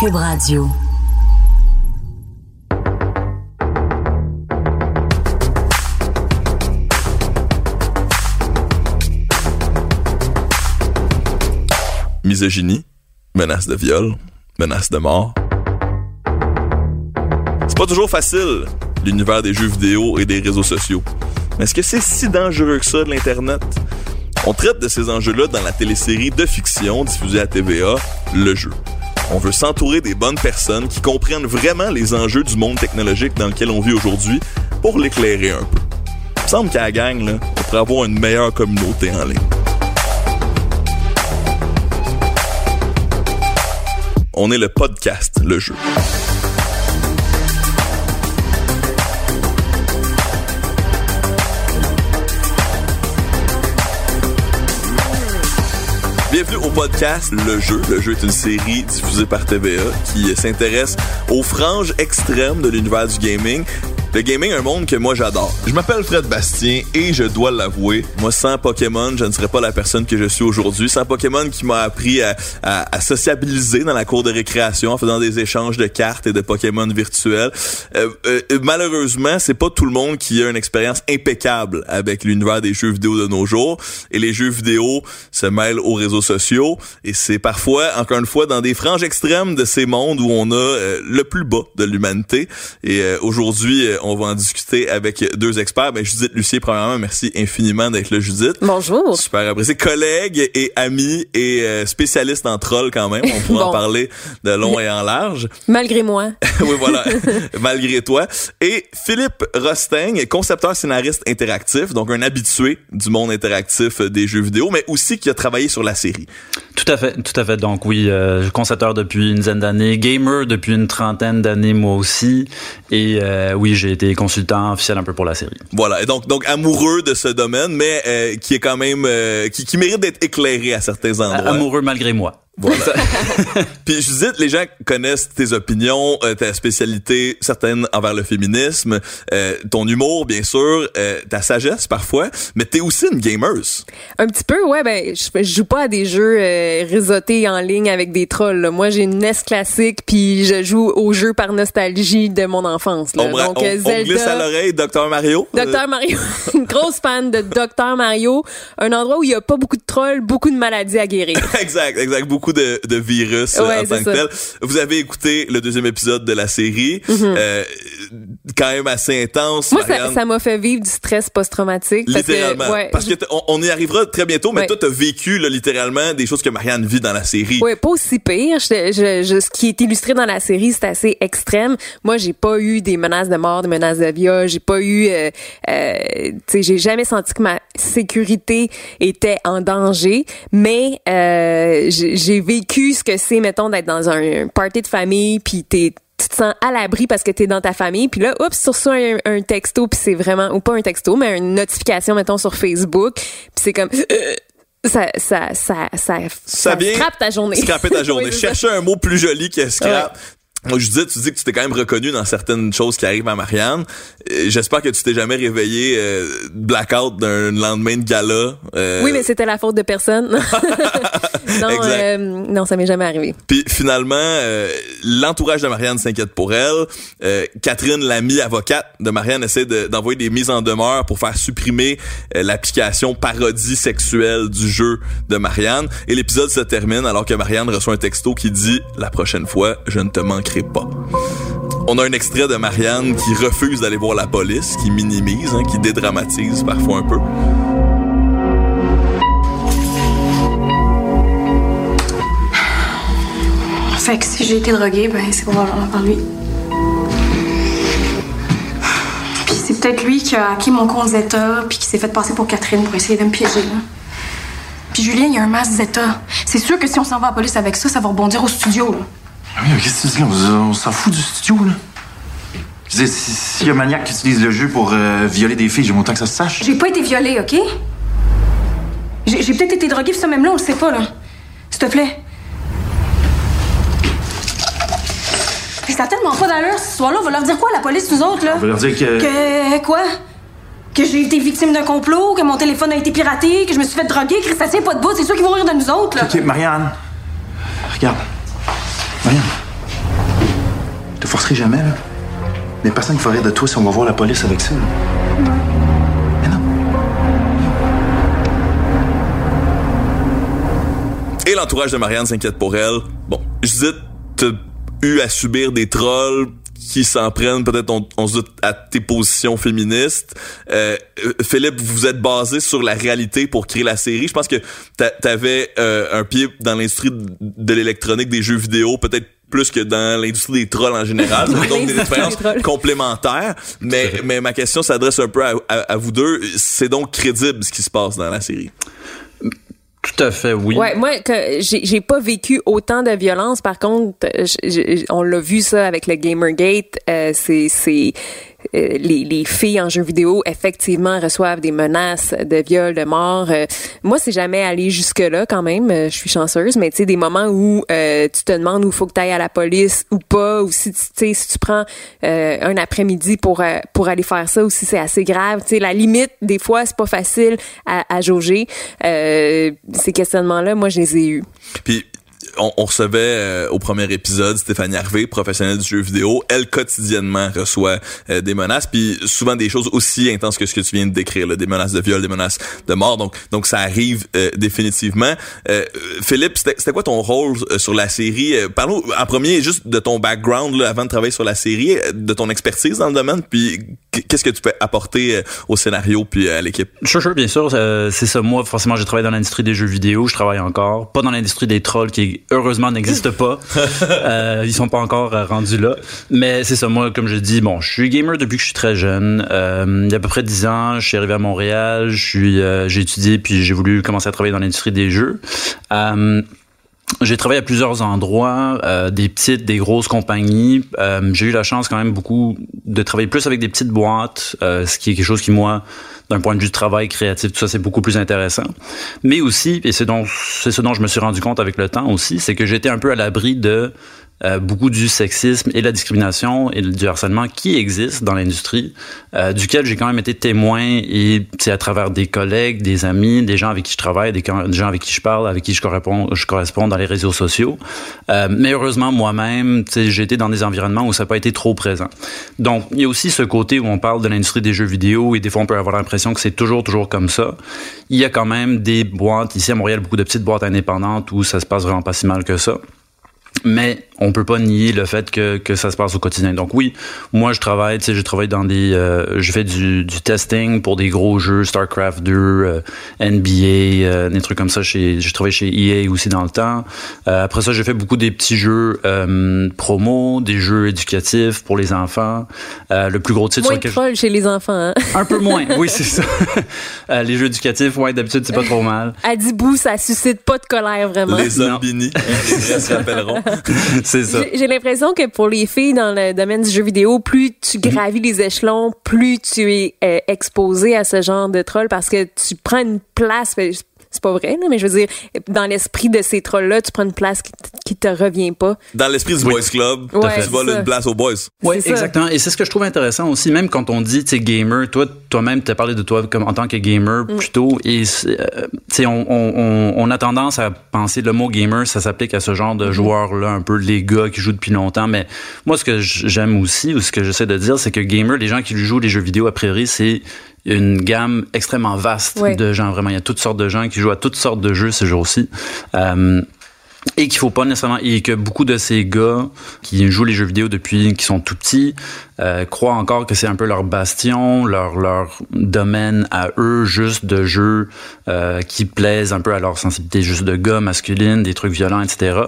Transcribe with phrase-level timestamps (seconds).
[0.00, 0.68] Cube Radio.
[12.24, 12.84] misogynie,
[13.34, 14.16] menace de viol,
[14.58, 15.34] menace de mort.
[17.68, 18.64] C'est pas toujours facile,
[19.04, 21.02] l'univers des jeux vidéo et des réseaux sociaux.
[21.58, 23.62] Mais est-ce que c'est si dangereux que ça l'Internet?
[24.46, 27.94] On traite de ces enjeux-là dans la télésérie de fiction diffusée à TVA,
[28.34, 28.70] Le Jeu.
[29.30, 33.46] On veut s'entourer des bonnes personnes qui comprennent vraiment les enjeux du monde technologique dans
[33.46, 34.40] lequel on vit aujourd'hui
[34.82, 35.78] pour l'éclairer un peu.
[36.44, 39.38] Il semble qu'à la gang, on pourrait avoir une meilleure communauté en ligne.
[44.34, 45.74] On est le podcast, le jeu.
[56.62, 57.80] Au podcast Le Jeu.
[57.90, 60.96] Le Jeu est une série diffusée par TVA qui s'intéresse
[61.28, 63.64] aux franges extrêmes de l'univers du gaming.
[64.14, 65.52] Le gaming est un monde que moi j'adore.
[65.66, 69.60] Je m'appelle Fred Bastien et je dois l'avouer, moi sans Pokémon, je ne serais pas
[69.60, 70.88] la personne que je suis aujourd'hui.
[70.88, 74.98] Sans Pokémon qui m'a appris à, à- à sociabiliser dans la cour de récréation en
[74.98, 77.50] faisant des échanges de cartes et de Pokémon virtuels.
[77.96, 82.60] Euh, euh, malheureusement, c'est pas tout le monde qui a une expérience impeccable avec l'univers
[82.60, 83.78] des jeux vidéo de nos jours.
[84.12, 86.78] Et les jeux vidéo se mêlent aux réseaux sociaux.
[87.02, 90.52] Et c'est parfois, encore une fois, dans des franges extrêmes de ces mondes où on
[90.52, 92.48] a euh, le plus bas de l'humanité.
[92.84, 95.92] Et euh, aujourd'hui, euh, on va en discuter avec deux experts.
[95.92, 98.56] Ben, Judith Lucier, premièrement, merci infiniment d'être là, Judith.
[98.60, 99.16] Bonjour.
[99.18, 99.74] Super apprécié.
[99.74, 103.22] Collègue et ami et euh, spécialiste en troll quand même.
[103.24, 104.10] On pourra en parler
[104.44, 105.48] de long et en large.
[105.68, 106.30] Malgré moi.
[106.60, 107.04] oui, voilà.
[107.60, 108.26] Malgré toi.
[108.60, 114.70] Et Philippe Rosting, concepteur scénariste interactif, donc un habitué du monde interactif des jeux vidéo,
[114.70, 116.26] mais aussi qui a travaillé sur la série.
[116.76, 117.56] Tout à fait, tout à fait.
[117.56, 122.46] Donc oui, euh, concepteur depuis une dizaine d'années, gamer depuis une trentaine d'années moi aussi,
[122.90, 125.56] et euh, oui, j'ai été consultant officiel un peu pour la série.
[125.72, 126.02] Voilà.
[126.02, 129.64] Et donc, donc amoureux de ce domaine, mais euh, qui est quand même, euh, qui,
[129.64, 131.50] qui mérite d'être éclairé à certains endroits.
[131.50, 132.43] Amoureux malgré moi.
[132.56, 132.76] Voilà.
[133.84, 139.00] Puis Judith, les gens connaissent tes opinions, euh, ta spécialité certaines envers le féminisme,
[139.32, 143.84] euh, ton humour bien sûr, euh, ta sagesse parfois, mais t'es aussi une gameuse.
[144.18, 146.36] Un petit peu, ouais, ben, je, je joue pas à des jeux
[146.88, 148.60] réseautés en ligne avec des trolls.
[148.60, 148.70] là.
[148.70, 153.14] Moi, j'ai une NES classique, puis je joue aux jeux par nostalgie de mon enfance.
[153.16, 153.24] Là.
[153.24, 155.48] On, Donc, on- euh, on glisse à Zelda, l'oreille Dr Mario.
[155.54, 156.18] Docteur Mario,
[156.54, 158.44] une grosse fan de Docteur Mario,
[158.78, 161.36] un endroit où il y a pas beaucoup de trolls, beaucoup de maladies à guérir.
[161.60, 162.26] exact, exact.
[162.28, 164.12] Beaucoup de, de virus euh, Ouais, en tant que ça.
[164.12, 164.28] tel.
[164.62, 167.64] Vous avez écouté le deuxième épisode de la série, euh,
[168.56, 169.72] quand même assez intense.
[169.72, 169.78] Mhm.
[169.78, 170.14] Moi, ça- Marianne.
[170.14, 172.06] ça m'a fait vivre du stress post-traumatique.
[172.12, 172.70] parce que, Littéralement.
[172.70, 174.66] ouais, Parce que on, on y arrivera très bientôt, mais Ouais.
[174.66, 177.60] toi, t'as vécu là, littéralement des choses que Marianne vit dans la série.
[177.60, 178.58] Ouais, pas aussi pire.
[178.60, 181.76] Je, je, je- ce qui est illustré dans la série, c'est assez extrême.
[182.02, 184.48] Moi, j'ai pas eu des menaces de mort, des menaces de viol.
[184.48, 185.30] J'ai pas eu, euh,
[185.68, 185.94] euh,
[186.32, 188.70] tu sais, j'ai jamais senti que ma sécurité
[189.00, 190.24] était en danger.
[190.52, 195.38] Mais euh, j'ai j'ai vécu ce que c'est, mettons, d'être dans un, party de famille,
[195.38, 198.34] puis t'es tu te sens à l'abri parce que t'es dans ta famille puis là
[198.40, 201.54] oups tu reçois un, un texto puis c'est vraiment ou pas un texto mais une
[201.54, 204.34] notification mettons sur Facebook puis c'est comme euh,
[204.84, 207.56] ça ça ça ça ça vient scrape ta journée.
[207.56, 208.26] Scraper ta journée.
[208.30, 208.38] Oui, ça.
[208.38, 210.16] Chercher un mot plus joli que scrap.
[210.66, 213.04] Moi, je dis, tu dis que tu t'es quand même reconnu dans certaines choses qui
[213.06, 213.84] arrivent à Marianne.
[214.30, 218.54] Euh, J'espère que tu t'es jamais réveillé euh, blackout d'un lendemain de gala.
[218.74, 220.30] euh, Oui, mais c'était la faute de personne.
[221.60, 223.34] non, euh, non, ça m'est jamais arrivé.
[223.46, 224.68] Puis finalement, euh,
[225.04, 226.86] l'entourage de Marianne s'inquiète pour elle.
[227.22, 231.36] Euh, Catherine, l'amie avocate de Marianne, essaie de- d'envoyer des mises en demeure pour faire
[231.36, 231.98] supprimer
[232.34, 235.88] l'application parodie sexuelle du jeu de Marianne.
[236.08, 239.76] Et l'épisode se termine alors que Marianne reçoit un texto qui dit «La prochaine fois,
[239.86, 240.88] je ne te manquerai pas».
[241.86, 245.62] On a un extrait de Marianne qui refuse d'aller voir la police, qui minimise, hein,
[245.70, 247.18] qui dédramatise parfois un peu.
[253.98, 256.18] Fait que si j'ai été droguée, ben c'est probablement par lui.
[259.46, 262.34] Puis c'est peut-être lui qui a hacké mon compte Zeta, puis qui s'est fait passer
[262.34, 263.62] pour Catherine pour essayer de me piéger.
[263.62, 263.80] là.
[264.92, 266.20] Puis Julien, il y a un masque Zeta.
[266.46, 268.44] C'est sûr que si on s'en va à la police avec ça, ça va rebondir
[268.44, 268.92] au studio.
[268.92, 269.23] là.
[269.56, 270.20] Ah oui, mais qu'est-ce que tu dis?
[270.22, 270.26] Là?
[270.52, 271.72] On, on s'en fout du studio, là.
[272.88, 275.26] Je veux dire, si- S'il y a un maniaque qui utilise le jeu pour euh,
[275.30, 276.62] violer des filles, j'aime autant que ça se sache.
[276.64, 277.54] J'ai pas été violée, OK?
[279.26, 280.98] J'ai j'ai peut-être été droguée, ça même là, on le sait pas, là.
[281.70, 282.20] S'il te plaît.
[285.88, 287.18] Mais ça a tellement pas d'allure, cette histoire-là.
[287.20, 288.52] On va leur dire quoi, la police, nous autres, là?
[288.56, 289.20] On va leur dire que.
[289.20, 290.00] Que quoi?
[290.94, 293.84] Que j'ai été victime d'un complot, que mon téléphone a été piraté, que je me
[293.84, 295.12] suis fait droguer, que ça tient pas de bout.
[295.16, 296.24] C'est sûr qu'ils vont rire de nous autres, là.
[296.24, 296.90] Ok, Marianne.
[297.94, 298.16] Regarde.
[301.24, 301.96] Te forcerai jamais, là.
[302.84, 304.72] Mais personne ne va rire de toi si on va voir la police avec ça,
[304.74, 304.80] là.
[306.42, 306.60] Mais non.
[311.46, 312.98] Et l'entourage de Marianne s'inquiète pour elle.
[313.26, 313.96] Bon, Judith,
[314.36, 314.50] t'as
[315.00, 316.48] eu à subir des trolls
[316.78, 320.34] qui s'en prennent, peut-être on, on se doute, à tes positions féministes.
[320.70, 324.28] Euh, euh, Philippe, vous êtes basé sur la réalité pour créer la série.
[324.28, 324.56] Je pense que
[324.98, 327.10] t'a- t'avais euh, un pied dans l'industrie
[327.40, 331.48] de l'électronique, des jeux vidéo, peut-être plus que dans l'industrie des trolls en général.
[331.68, 333.54] Donc des expériences complémentaires.
[333.80, 336.40] Mais, mais ma question s'adresse un peu à, à- à vous deux.
[336.56, 338.70] C'est donc crédible ce qui se passe dans la série?
[340.02, 340.76] Tout à fait, oui.
[340.76, 343.62] Ouais, moi, que j'ai pas vécu autant de violence.
[343.62, 346.98] Par contre, j- j- on l'a vu ça avec le Gamergate.
[347.08, 348.12] Euh, c'est c'est
[348.98, 353.50] les, les filles en jeu vidéo effectivement reçoivent des menaces de viol, de mort.
[353.50, 353.66] Euh,
[354.02, 355.90] moi, c'est jamais allé jusque là quand même.
[355.90, 358.90] Euh, Je suis chanceuse, mais tu sais des moments où euh, tu te demandes où
[358.92, 361.84] faut que tu ailles à la police ou pas, ou si tu si tu prends
[362.24, 365.62] euh, un après-midi pour euh, pour aller faire ça, ou si c'est assez grave.
[365.62, 367.56] Tu sais la limite des fois c'est pas facile
[367.86, 368.66] à, à jauger.
[369.04, 371.44] Euh, ces questionnements-là, moi, je les ai eus.
[372.58, 376.42] On, on recevait euh, au premier épisode Stéphanie Harvey, professionnelle du jeu vidéo.
[376.48, 377.98] Elle quotidiennement reçoit
[378.30, 381.12] euh, des menaces, puis souvent des choses aussi intenses que ce que tu viens de
[381.12, 383.16] décrire, des menaces de viol, des menaces de mort.
[383.16, 385.34] Donc, donc ça arrive euh, définitivement.
[386.22, 388.54] Philippe, c'était quoi ton rôle sur la série?
[388.74, 392.50] Parlons en premier juste de ton background avant de travailler sur la série, de ton
[392.50, 393.80] expertise dans le domaine, puis
[394.22, 396.88] qu'est-ce que tu peux apporter euh, au scénario puis euh, à l'équipe?
[397.02, 397.70] Sure, sure, bien sûr.
[397.74, 398.42] euh, c'est ça.
[398.42, 400.26] Moi, forcément, j'ai travaillé dans l'industrie des jeux vidéo.
[400.26, 401.12] Je travaille encore.
[401.12, 403.60] Pas dans l'industrie des trolls qui, heureusement, n'existe pas.
[404.02, 405.96] euh, ils sont pas encore rendus là.
[406.30, 406.88] Mais c'est ça.
[406.88, 409.46] Moi, comme je dis, bon, je suis gamer depuis que je suis très jeune.
[409.50, 412.10] Euh, il y a à peu près 10 ans, je suis arrivé à Montréal.
[412.10, 415.40] Je suis, euh, j'ai étudié puis j'ai voulu commencer à travailler dans l'industrie des jeux.
[415.92, 416.42] Euh,
[417.20, 420.84] j'ai travaillé à plusieurs endroits, euh, des petites, des grosses compagnies.
[420.98, 424.56] Euh, j'ai eu la chance quand même beaucoup de travailler plus avec des petites boîtes,
[424.62, 425.84] euh, ce qui est quelque chose qui moi,
[426.30, 428.64] d'un point de vue de travail créatif, tout ça c'est beaucoup plus intéressant.
[429.22, 430.06] Mais aussi, et c'est
[430.62, 432.88] c'est ce dont je me suis rendu compte avec le temps aussi, c'est que j'étais
[432.88, 433.92] un peu à l'abri de
[434.42, 438.92] euh, beaucoup du sexisme et la discrimination et du harcèlement qui existe dans l'industrie,
[439.32, 443.44] euh, duquel j'ai quand même été témoin et c'est à travers des collègues, des amis,
[443.44, 444.42] des gens avec qui je travaille, des,
[444.72, 447.78] gens avec qui je parle, avec qui je corresponds, je corresponds dans les réseaux sociaux.
[448.28, 452.08] Euh, mais heureusement, moi-même, été dans des environnements où ça n'a pas été trop présent.
[452.58, 455.36] Donc, il y a aussi ce côté où on parle de l'industrie des jeux vidéo
[455.36, 457.56] et des fois on peut avoir l'impression que c'est toujours, toujours comme ça.
[458.10, 461.30] Il y a quand même des boîtes, ici à Montréal, beaucoup de petites boîtes indépendantes
[461.30, 462.78] où ça se passe vraiment pas si mal que ça
[463.64, 466.54] mais on peut pas nier le fait que, que ça se passe au quotidien.
[466.54, 466.92] Donc oui,
[467.32, 470.82] moi je travaille, tu sais, je travaille dans des, euh, je fais du, du testing
[470.82, 472.80] pour des gros jeux, Starcraft 2, euh,
[473.20, 474.82] NBA, euh, des trucs comme ça.
[474.82, 476.84] Chez, je travaille chez EA aussi dans le temps.
[477.28, 481.76] Euh, après ça, j'ai fait beaucoup des petits jeux euh, promo, des jeux éducatifs pour
[481.76, 482.46] les enfants.
[482.90, 484.72] Euh, le plus gros titre Moins sur de lequel je- chez les enfants.
[484.74, 484.94] Hein?
[485.14, 486.22] un peu moins, oui c'est ça.
[487.10, 489.12] Euh, les jeux éducatifs, ouais, d'habitude c'est pas trop mal.
[489.22, 491.36] À Dibou, ça suscite pas de colère vraiment.
[491.36, 493.42] Les zombini, les vrais se rappelleront.
[494.06, 494.42] c'est ça.
[494.52, 498.20] J'ai l'impression que pour les filles dans le domaine du jeu vidéo, plus tu gravis
[498.20, 502.54] les échelons, plus tu es euh, exposé à ce genre de troll parce que tu
[502.54, 503.56] prends une place.
[504.14, 505.08] C'est pas vrai, là, mais je veux dire,
[505.48, 507.42] dans l'esprit de ces trolls-là, tu prends une place
[507.84, 508.76] qui, te revient pas.
[508.94, 509.52] Dans l'esprit du Oui.
[509.54, 511.34] boys club, Ouais, tu voles une place aux boys.
[511.62, 512.28] Oui, exactement.
[512.28, 514.88] Et c'est ce que je trouve intéressant aussi, même quand on dit, tu sais, gamer,
[514.90, 517.36] toi, toi-même, tu as parlé de toi comme en tant que gamer Mm.
[517.36, 517.78] plutôt.
[517.84, 521.86] Et, euh, tu sais, on, on, on, on a tendance à penser le mot gamer,
[521.86, 522.86] ça s'applique à ce genre Mm-hmm.
[522.86, 525.06] de joueurs-là, un peu les gars qui jouent depuis longtemps.
[525.08, 525.26] Mais
[525.66, 528.48] moi, ce que j'aime aussi, ou ce que j'essaie de dire, c'est que gamer, les
[528.48, 530.22] gens qui jouent les jeux vidéo, a priori, c'est
[530.66, 532.56] une gamme extrêmement vaste Ouais.
[532.56, 532.90] de gens.
[532.90, 534.90] Vraiment, il y a toutes sortes de gens qui jouent à toutes sortes de jeux
[534.90, 535.48] ces jours-ci.
[535.94, 536.40] Euh,
[537.18, 539.46] et qu'il faut pas nécessairement et que beaucoup de ces gars
[539.82, 541.94] qui jouent les jeux vidéo depuis qu'ils sont tout petits
[542.40, 547.26] euh, croient encore que c'est un peu leur bastion, leur leur domaine à eux juste
[547.26, 547.90] de jeux
[548.28, 552.00] euh, qui plaisent un peu à leur sensibilité juste de gars masculines, des trucs violents,
[552.00, 552.40] etc.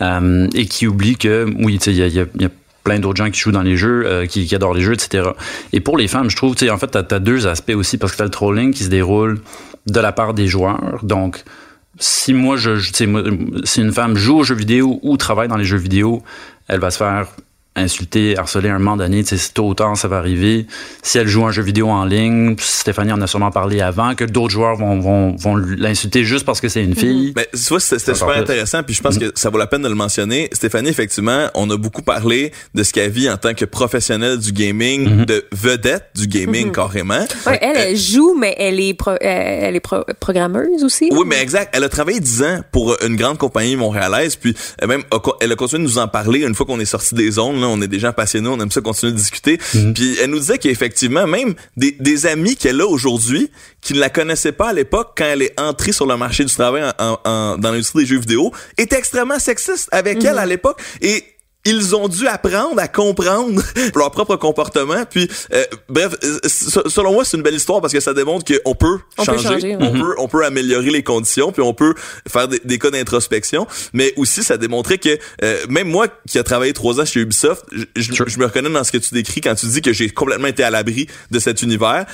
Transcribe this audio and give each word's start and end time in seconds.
Euh, 0.00 0.48
et 0.54 0.64
qui 0.64 0.86
oublient 0.86 1.18
que 1.18 1.44
oui, 1.58 1.76
tu 1.78 1.84
sais, 1.84 1.90
il 1.92 1.98
y 1.98 2.02
a, 2.02 2.06
y 2.06 2.20
a- 2.20 2.26
il 2.34 2.42
y 2.42 2.46
a 2.46 2.50
plein 2.88 3.00
d'autres 3.00 3.22
gens 3.22 3.30
qui 3.30 3.38
jouent 3.38 3.52
dans 3.52 3.62
les 3.62 3.76
jeux, 3.76 4.04
euh, 4.06 4.24
qui, 4.24 4.54
adorent 4.54 4.72
les 4.72 4.80
jeux, 4.80 4.94
etc. 4.94 5.28
Et 5.74 5.80
pour 5.80 5.98
les 5.98 6.08
femmes, 6.08 6.30
je 6.30 6.36
trouve, 6.36 6.54
tu 6.54 6.64
sais, 6.64 6.70
en 6.70 6.78
fait, 6.78 6.86
t'as 6.86 7.16
as 7.16 7.18
deux 7.18 7.46
aspects 7.46 7.74
aussi 7.76 7.98
parce 7.98 8.12
que 8.12 8.16
t'as 8.16 8.24
le 8.24 8.30
trolling 8.30 8.72
qui 8.72 8.84
se 8.84 8.88
déroule 8.88 9.40
de 9.86 10.00
la 10.00 10.12
part 10.12 10.32
des 10.32 10.46
joueurs, 10.46 11.00
donc 11.02 11.44
si 11.98 12.32
moi, 12.32 12.56
je, 12.56 12.76
je 12.76 12.92
tu 12.92 13.06
moi, 13.06 13.22
si 13.64 13.82
une 13.82 13.92
femme 13.92 14.16
joue 14.16 14.38
aux 14.38 14.44
jeux 14.44 14.54
vidéo 14.54 15.00
ou 15.02 15.18
travaille 15.18 15.48
dans 15.48 15.56
les 15.58 15.66
jeux 15.66 15.76
vidéo, 15.76 16.22
elle 16.66 16.80
va 16.80 16.90
se 16.90 16.96
faire 16.96 17.26
insulter, 17.78 18.36
harceler 18.38 18.68
un 18.68 18.78
moment 18.78 18.96
donné, 18.96 19.22
tu 19.22 19.30
sais, 19.30 19.36
c'est 19.38 19.54
tôt 19.54 19.68
ou 19.68 19.74
tard, 19.74 19.96
ça 19.96 20.08
va 20.08 20.18
arriver. 20.18 20.66
Si 21.02 21.18
elle 21.18 21.26
joue 21.28 21.44
un 21.46 21.52
jeu 21.52 21.62
vidéo 21.62 21.88
en 21.88 22.04
ligne, 22.04 22.56
Stéphanie 22.58 23.12
en 23.12 23.20
a 23.20 23.26
sûrement 23.26 23.50
parlé 23.50 23.80
avant, 23.80 24.14
que 24.14 24.24
d'autres 24.24 24.52
joueurs 24.52 24.76
vont, 24.76 25.00
vont, 25.00 25.36
vont 25.36 25.56
l'insulter 25.56 26.24
juste 26.24 26.44
parce 26.44 26.60
que 26.60 26.68
c'est 26.68 26.82
une 26.84 26.94
fille. 26.94 27.32
Ben, 27.32 27.44
tu 27.52 27.58
vois, 27.68 27.80
c'était 27.80 28.14
super 28.14 28.28
plus. 28.34 28.40
intéressant, 28.42 28.82
puis 28.82 28.94
je 28.94 29.02
pense 29.02 29.18
que 29.18 29.32
ça 29.34 29.50
vaut 29.50 29.58
la 29.58 29.66
peine 29.66 29.82
de 29.82 29.88
le 29.88 29.94
mentionner. 29.94 30.48
Stéphanie, 30.52 30.88
effectivement, 30.88 31.46
on 31.54 31.68
a 31.70 31.76
beaucoup 31.76 32.02
parlé 32.02 32.52
de 32.74 32.82
ce 32.82 32.92
qu'elle 32.92 33.10
vit 33.10 33.28
en 33.30 33.36
tant 33.36 33.54
que 33.54 33.64
professionnelle 33.64 34.38
du 34.38 34.52
gaming, 34.52 35.24
de 35.24 35.44
vedette 35.52 36.06
du 36.14 36.26
gaming 36.26 36.72
carrément. 36.72 37.24
Ouais, 37.46 37.58
elle, 37.62 37.76
Euh, 37.76 37.84
elle 37.90 37.96
joue, 37.96 38.34
mais 38.38 38.54
elle 38.58 38.80
est, 38.80 38.94
pro- 38.94 39.10
euh, 39.10 39.16
elle 39.22 39.76
est 39.76 39.80
pro- 39.80 40.04
programmeuse 40.20 40.82
aussi. 40.84 41.08
Oui, 41.12 41.24
mais 41.26 41.40
exact. 41.40 41.74
Elle 41.76 41.84
a 41.84 41.88
travaillé 41.88 42.20
10 42.20 42.42
ans 42.42 42.60
pour 42.72 42.96
une 43.06 43.16
grande 43.16 43.38
compagnie 43.38 43.76
montréalaise, 43.76 44.36
puis 44.36 44.54
elle 44.78 44.88
même 44.88 45.02
a 45.10 45.18
co- 45.18 45.34
elle 45.40 45.52
a 45.52 45.56
continué 45.56 45.82
de 45.84 45.88
nous 45.88 45.98
en 45.98 46.08
parler 46.08 46.40
une 46.40 46.54
fois 46.54 46.66
qu'on 46.66 46.80
est 46.80 46.84
sorti 46.84 47.14
des 47.14 47.30
zones. 47.32 47.60
Là, 47.60 47.67
on 47.68 47.80
est 47.82 47.88
des 47.88 47.98
gens 47.98 48.12
passionnés, 48.12 48.48
on 48.48 48.58
aime 48.60 48.70
ça 48.70 48.80
continuer 48.80 49.12
de 49.12 49.16
discuter. 49.18 49.58
Puis 49.94 50.16
elle 50.20 50.30
nous 50.30 50.38
disait 50.40 50.58
qu'effectivement, 50.58 51.26
même 51.26 51.54
des, 51.76 51.92
des 51.92 52.26
amis 52.26 52.56
qu'elle 52.56 52.80
a 52.80 52.86
aujourd'hui, 52.86 53.50
qui 53.80 53.94
ne 53.94 54.00
la 54.00 54.10
connaissaient 54.10 54.52
pas 54.52 54.68
à 54.70 54.72
l'époque 54.72 55.12
quand 55.16 55.24
elle 55.24 55.42
est 55.42 55.58
entrée 55.60 55.92
sur 55.92 56.06
le 56.06 56.16
marché 56.16 56.44
du 56.44 56.52
travail 56.54 56.82
en- 56.98 57.04
en- 57.04 57.18
en- 57.24 57.58
dans 57.58 57.70
l'industrie 57.70 58.00
des 58.02 58.06
jeux 58.06 58.18
vidéo, 58.20 58.52
étaient 58.76 58.96
extrêmement 58.98 59.38
sexistes 59.38 59.88
avec 59.92 60.24
elle 60.24 60.38
à 60.38 60.46
l'époque. 60.46 60.80
Et 61.00 61.24
ils 61.64 61.94
ont 61.94 62.08
dû 62.08 62.26
apprendre 62.26 62.78
à 62.80 62.88
comprendre 62.88 63.62
leur 63.94 64.10
propre 64.10 64.36
comportement. 64.36 65.04
Puis, 65.04 65.28
euh, 65.52 65.64
bref, 65.88 66.14
euh, 66.22 66.38
selon 66.48 67.12
moi, 67.12 67.24
c'est 67.24 67.36
une 67.36 67.42
belle 67.42 67.54
histoire 67.54 67.80
parce 67.80 67.92
que 67.92 68.00
ça 68.00 68.14
démontre 68.14 68.44
qu'on 68.44 68.74
peut 68.74 68.98
On 69.18 69.24
peut 69.24 69.32
changer, 69.32 69.48
changer, 69.48 69.76
ouais. 69.76 69.82
on 69.82 69.92
peut, 69.92 70.14
on 70.18 70.28
peut 70.28 70.44
améliorer 70.44 70.90
les 70.90 71.02
conditions, 71.02 71.52
puis 71.52 71.62
on 71.62 71.74
peut 71.74 71.94
faire 72.28 72.48
des, 72.48 72.60
des 72.64 72.78
cas 72.78 72.90
d'introspection. 72.90 73.66
Mais 73.92 74.12
aussi, 74.16 74.42
ça 74.42 74.56
démontrait 74.56 74.98
que 74.98 75.18
euh, 75.42 75.66
même 75.68 75.88
moi, 75.88 76.06
qui 76.28 76.38
a 76.38 76.42
travaillé 76.42 76.72
trois 76.72 77.00
ans 77.00 77.04
chez 77.04 77.20
Ubisoft, 77.20 77.64
je, 77.96 78.38
me 78.38 78.44
reconnais 78.44 78.70
dans 78.70 78.84
ce 78.84 78.92
que 78.92 78.98
tu 78.98 79.14
décris 79.14 79.40
quand 79.40 79.54
tu 79.54 79.66
dis 79.66 79.82
que 79.82 79.92
j'ai 79.92 80.08
complètement 80.10 80.48
été 80.48 80.62
à 80.62 80.70
l'abri 80.70 81.06
de 81.30 81.38
cet 81.38 81.62
univers. 81.62 82.06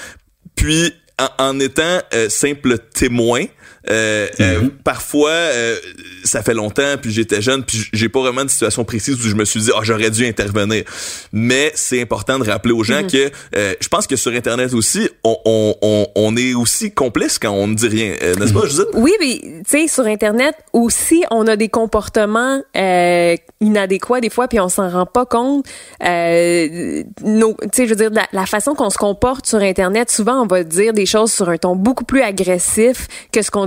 Puis, 0.57 0.93
en, 1.19 1.51
en 1.51 1.61
étant 1.61 2.01
euh, 2.15 2.29
simple 2.29 2.79
témoin, 2.95 3.45
euh, 3.91 4.27
euh, 4.41 4.69
parfois 4.83 5.31
euh, 5.31 5.77
ça 6.25 6.43
fait 6.43 6.55
longtemps 6.55 6.97
puis 7.01 7.13
j'étais 7.13 7.43
jeune 7.43 7.63
puis 7.65 7.87
j'ai 7.93 8.09
pas 8.09 8.21
vraiment 8.21 8.45
de 8.45 8.51
situation 8.51 8.85
précise 8.85 9.15
où 9.17 9.29
je 9.29 9.35
me 9.35 9.45
suis 9.45 9.61
dit 9.61 9.71
ah 9.75 9.81
j'aurais 9.83 10.11
dû 10.11 10.27
intervenir. 10.27 10.85
Mais 11.33 11.73
c'est 11.75 12.01
important 12.01 12.39
de 12.39 12.45
rappeler 12.49 12.73
aux 12.73 12.85
gens 12.85 13.07
que 13.07 13.31
euh, 13.57 13.75
je 13.81 13.89
pense 13.89 14.07
que 14.07 14.17
sur 14.17 14.33
internet 14.33 14.73
aussi 14.75 15.09
on, 15.23 15.37
on, 15.45 15.75
on, 15.83 16.07
on 16.15 16.37
est 16.37 16.55
aussi 16.55 16.93
complice 16.93 17.39
quand 17.39 17.51
on 17.53 17.67
ne 17.67 17.75
dit 17.75 17.89
rien 17.89 18.15
euh, 18.23 18.35
n'est-ce 18.37 18.53
pas 18.53 18.67
Judith? 18.67 18.87
Oui, 18.95 19.13
mais 19.21 19.39
tu 19.39 19.63
sais, 19.67 19.89
sur 19.89 20.07
Internet 20.07 20.55
aussi, 20.73 21.25
on 21.31 21.47
a 21.47 21.57
des 21.57 21.69
comportements 21.69 22.63
euh, 22.77 23.37
inadéquats 23.61 24.21
des 24.21 24.31
fois, 24.31 24.49
puis 24.49 24.61
on 24.61 24.69
s'en 24.69 24.89
rend 24.89 25.07
pas 25.07 25.27
compte. 25.27 25.67
Euh, 26.25 27.03
nos- 27.23 27.55
tu 27.55 27.69
sais, 27.73 27.85
je 27.85 27.91
veux 27.91 27.97
dire, 27.97 28.11
la, 28.13 28.27
la 28.33 28.47
façon 28.47 28.75
qu'on 28.75 28.91
se 28.91 28.99
comporte 28.99 29.47
sur 29.47 29.59
Internet, 29.61 30.11
souvent, 30.11 30.43
on 30.43 30.47
va 30.47 30.63
dire 30.65 30.93
des 30.93 31.07
choses 31.07 31.33
sur 31.33 31.49
un 31.49 31.57
ton 31.57 31.77
beaucoup 31.77 32.05
plus 32.05 32.23
agressif 32.23 33.09
que 33.33 33.43
ce 33.43 33.51
qu'on 33.51 33.67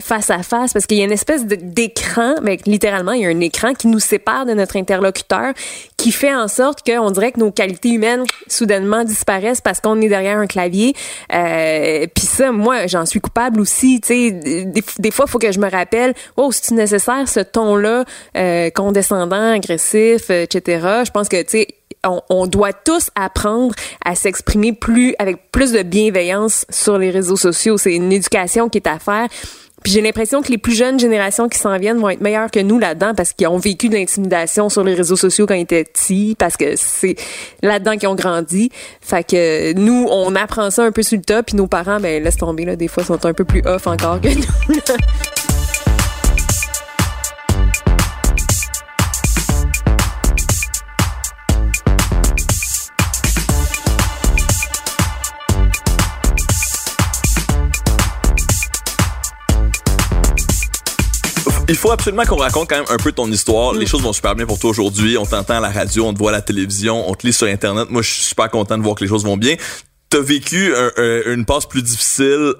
face 0.00 0.30
à 0.30 0.42
face, 0.42 0.72
parce 0.72 0.86
qu'il 0.86 0.98
y 0.98 1.02
a 1.02 1.04
une 1.04 1.12
espèce 1.12 1.44
d'écran, 1.46 2.34
mais 2.42 2.58
littéralement, 2.66 3.12
il 3.12 3.22
y 3.22 3.26
a 3.26 3.28
un 3.28 3.40
écran 3.40 3.74
qui 3.74 3.88
nous 3.88 3.98
sépare 3.98 4.46
de 4.46 4.54
notre 4.54 4.76
interlocuteur, 4.76 5.52
qui 5.96 6.12
fait 6.12 6.34
en 6.34 6.48
sorte 6.48 6.84
qu'on 6.86 7.10
dirait 7.10 7.32
que 7.32 7.40
nos 7.40 7.50
qualités 7.50 7.90
humaines 7.90 8.24
soudainement 8.48 9.04
disparaissent 9.04 9.60
parce 9.60 9.80
qu'on 9.80 10.00
est 10.00 10.08
derrière 10.08 10.38
un 10.38 10.46
clavier. 10.46 10.94
Euh, 11.32 12.06
Puis 12.14 12.26
ça, 12.26 12.52
moi, 12.52 12.86
j'en 12.86 13.06
suis 13.06 13.20
coupable 13.20 13.60
aussi. 13.60 14.00
Des, 14.00 15.10
fois, 15.10 15.24
il 15.26 15.30
faut 15.30 15.38
que 15.38 15.52
je 15.52 15.58
me 15.58 15.70
rappelle, 15.70 16.14
oh, 16.36 16.50
c'est 16.52 16.74
nécessaire 16.74 17.28
ce 17.28 17.40
ton-là, 17.40 18.04
euh, 18.36 18.70
condescendant, 18.70 19.52
agressif, 19.52 20.30
etc. 20.30 21.02
Je 21.04 21.10
pense 21.10 21.28
que 21.28 21.42
tu. 21.42 21.66
On, 22.06 22.22
on 22.30 22.46
doit 22.46 22.72
tous 22.72 23.10
apprendre 23.14 23.74
à 24.04 24.14
s'exprimer 24.14 24.72
plus 24.72 25.14
avec 25.18 25.50
plus 25.50 25.72
de 25.72 25.82
bienveillance 25.82 26.64
sur 26.70 26.98
les 26.98 27.10
réseaux 27.10 27.36
sociaux. 27.36 27.76
C'est 27.78 27.94
une 27.94 28.12
éducation 28.12 28.68
qui 28.68 28.78
est 28.78 28.86
à 28.86 28.98
faire. 28.98 29.28
Puis 29.82 29.92
j'ai 29.92 30.00
l'impression 30.00 30.42
que 30.42 30.48
les 30.48 30.58
plus 30.58 30.74
jeunes 30.74 30.98
générations 30.98 31.48
qui 31.48 31.58
s'en 31.58 31.78
viennent 31.78 31.98
vont 31.98 32.08
être 32.08 32.20
meilleures 32.20 32.50
que 32.50 32.58
nous 32.58 32.78
là-dedans 32.78 33.14
parce 33.14 33.32
qu'ils 33.32 33.46
ont 33.46 33.58
vécu 33.58 33.88
de 33.88 33.94
l'intimidation 33.94 34.68
sur 34.68 34.82
les 34.82 34.94
réseaux 34.94 35.14
sociaux 35.14 35.46
quand 35.46 35.54
ils 35.54 35.60
étaient 35.60 35.84
petits, 35.84 36.34
parce 36.36 36.56
que 36.56 36.74
c'est 36.74 37.14
là-dedans 37.62 37.96
qu'ils 37.96 38.08
ont 38.08 38.16
grandi. 38.16 38.70
Fait 39.00 39.22
que 39.22 39.74
nous, 39.74 40.08
on 40.10 40.34
apprend 40.34 40.70
ça 40.70 40.82
un 40.82 40.90
peu 40.90 41.04
sur 41.04 41.18
le 41.18 41.22
tas, 41.22 41.44
puis 41.44 41.56
nos 41.56 41.68
parents, 41.68 42.00
ben 42.00 42.20
laisse 42.20 42.36
tomber 42.36 42.64
là, 42.64 42.74
des 42.74 42.88
fois 42.88 43.04
sont 43.04 43.24
un 43.24 43.34
peu 43.34 43.44
plus 43.44 43.62
off 43.64 43.86
encore 43.86 44.20
que 44.20 44.28
nous. 44.28 44.74
Il 61.68 61.76
faut 61.76 61.90
absolument 61.90 62.24
qu'on 62.24 62.36
raconte 62.36 62.68
quand 62.68 62.76
même 62.76 62.84
un 62.88 62.96
peu 62.96 63.12
ton 63.12 63.30
histoire. 63.30 63.72
Les 63.74 63.86
choses 63.86 64.02
vont 64.02 64.12
super 64.12 64.34
bien 64.34 64.46
pour 64.46 64.58
toi 64.58 64.70
aujourd'hui. 64.70 65.16
On 65.18 65.26
t'entend 65.26 65.56
à 65.56 65.60
la 65.60 65.70
radio, 65.70 66.06
on 66.06 66.12
te 66.14 66.18
voit 66.18 66.30
à 66.30 66.34
la 66.34 66.42
télévision, 66.42 67.08
on 67.08 67.14
te 67.14 67.26
lit 67.26 67.32
sur 67.32 67.46
Internet. 67.46 67.88
Moi, 67.90 68.02
je 68.02 68.10
suis 68.12 68.22
super 68.22 68.50
content 68.50 68.76
de 68.78 68.82
voir 68.82 68.94
que 68.94 69.02
les 69.04 69.08
choses 69.08 69.24
vont 69.24 69.36
bien. 69.36 69.56
T'as 70.08 70.20
vécu 70.20 70.74
un- 70.74 70.90
un- 70.96 71.32
une 71.34 71.44
passe 71.44 71.66
plus 71.66 71.82
difficile 71.82 72.52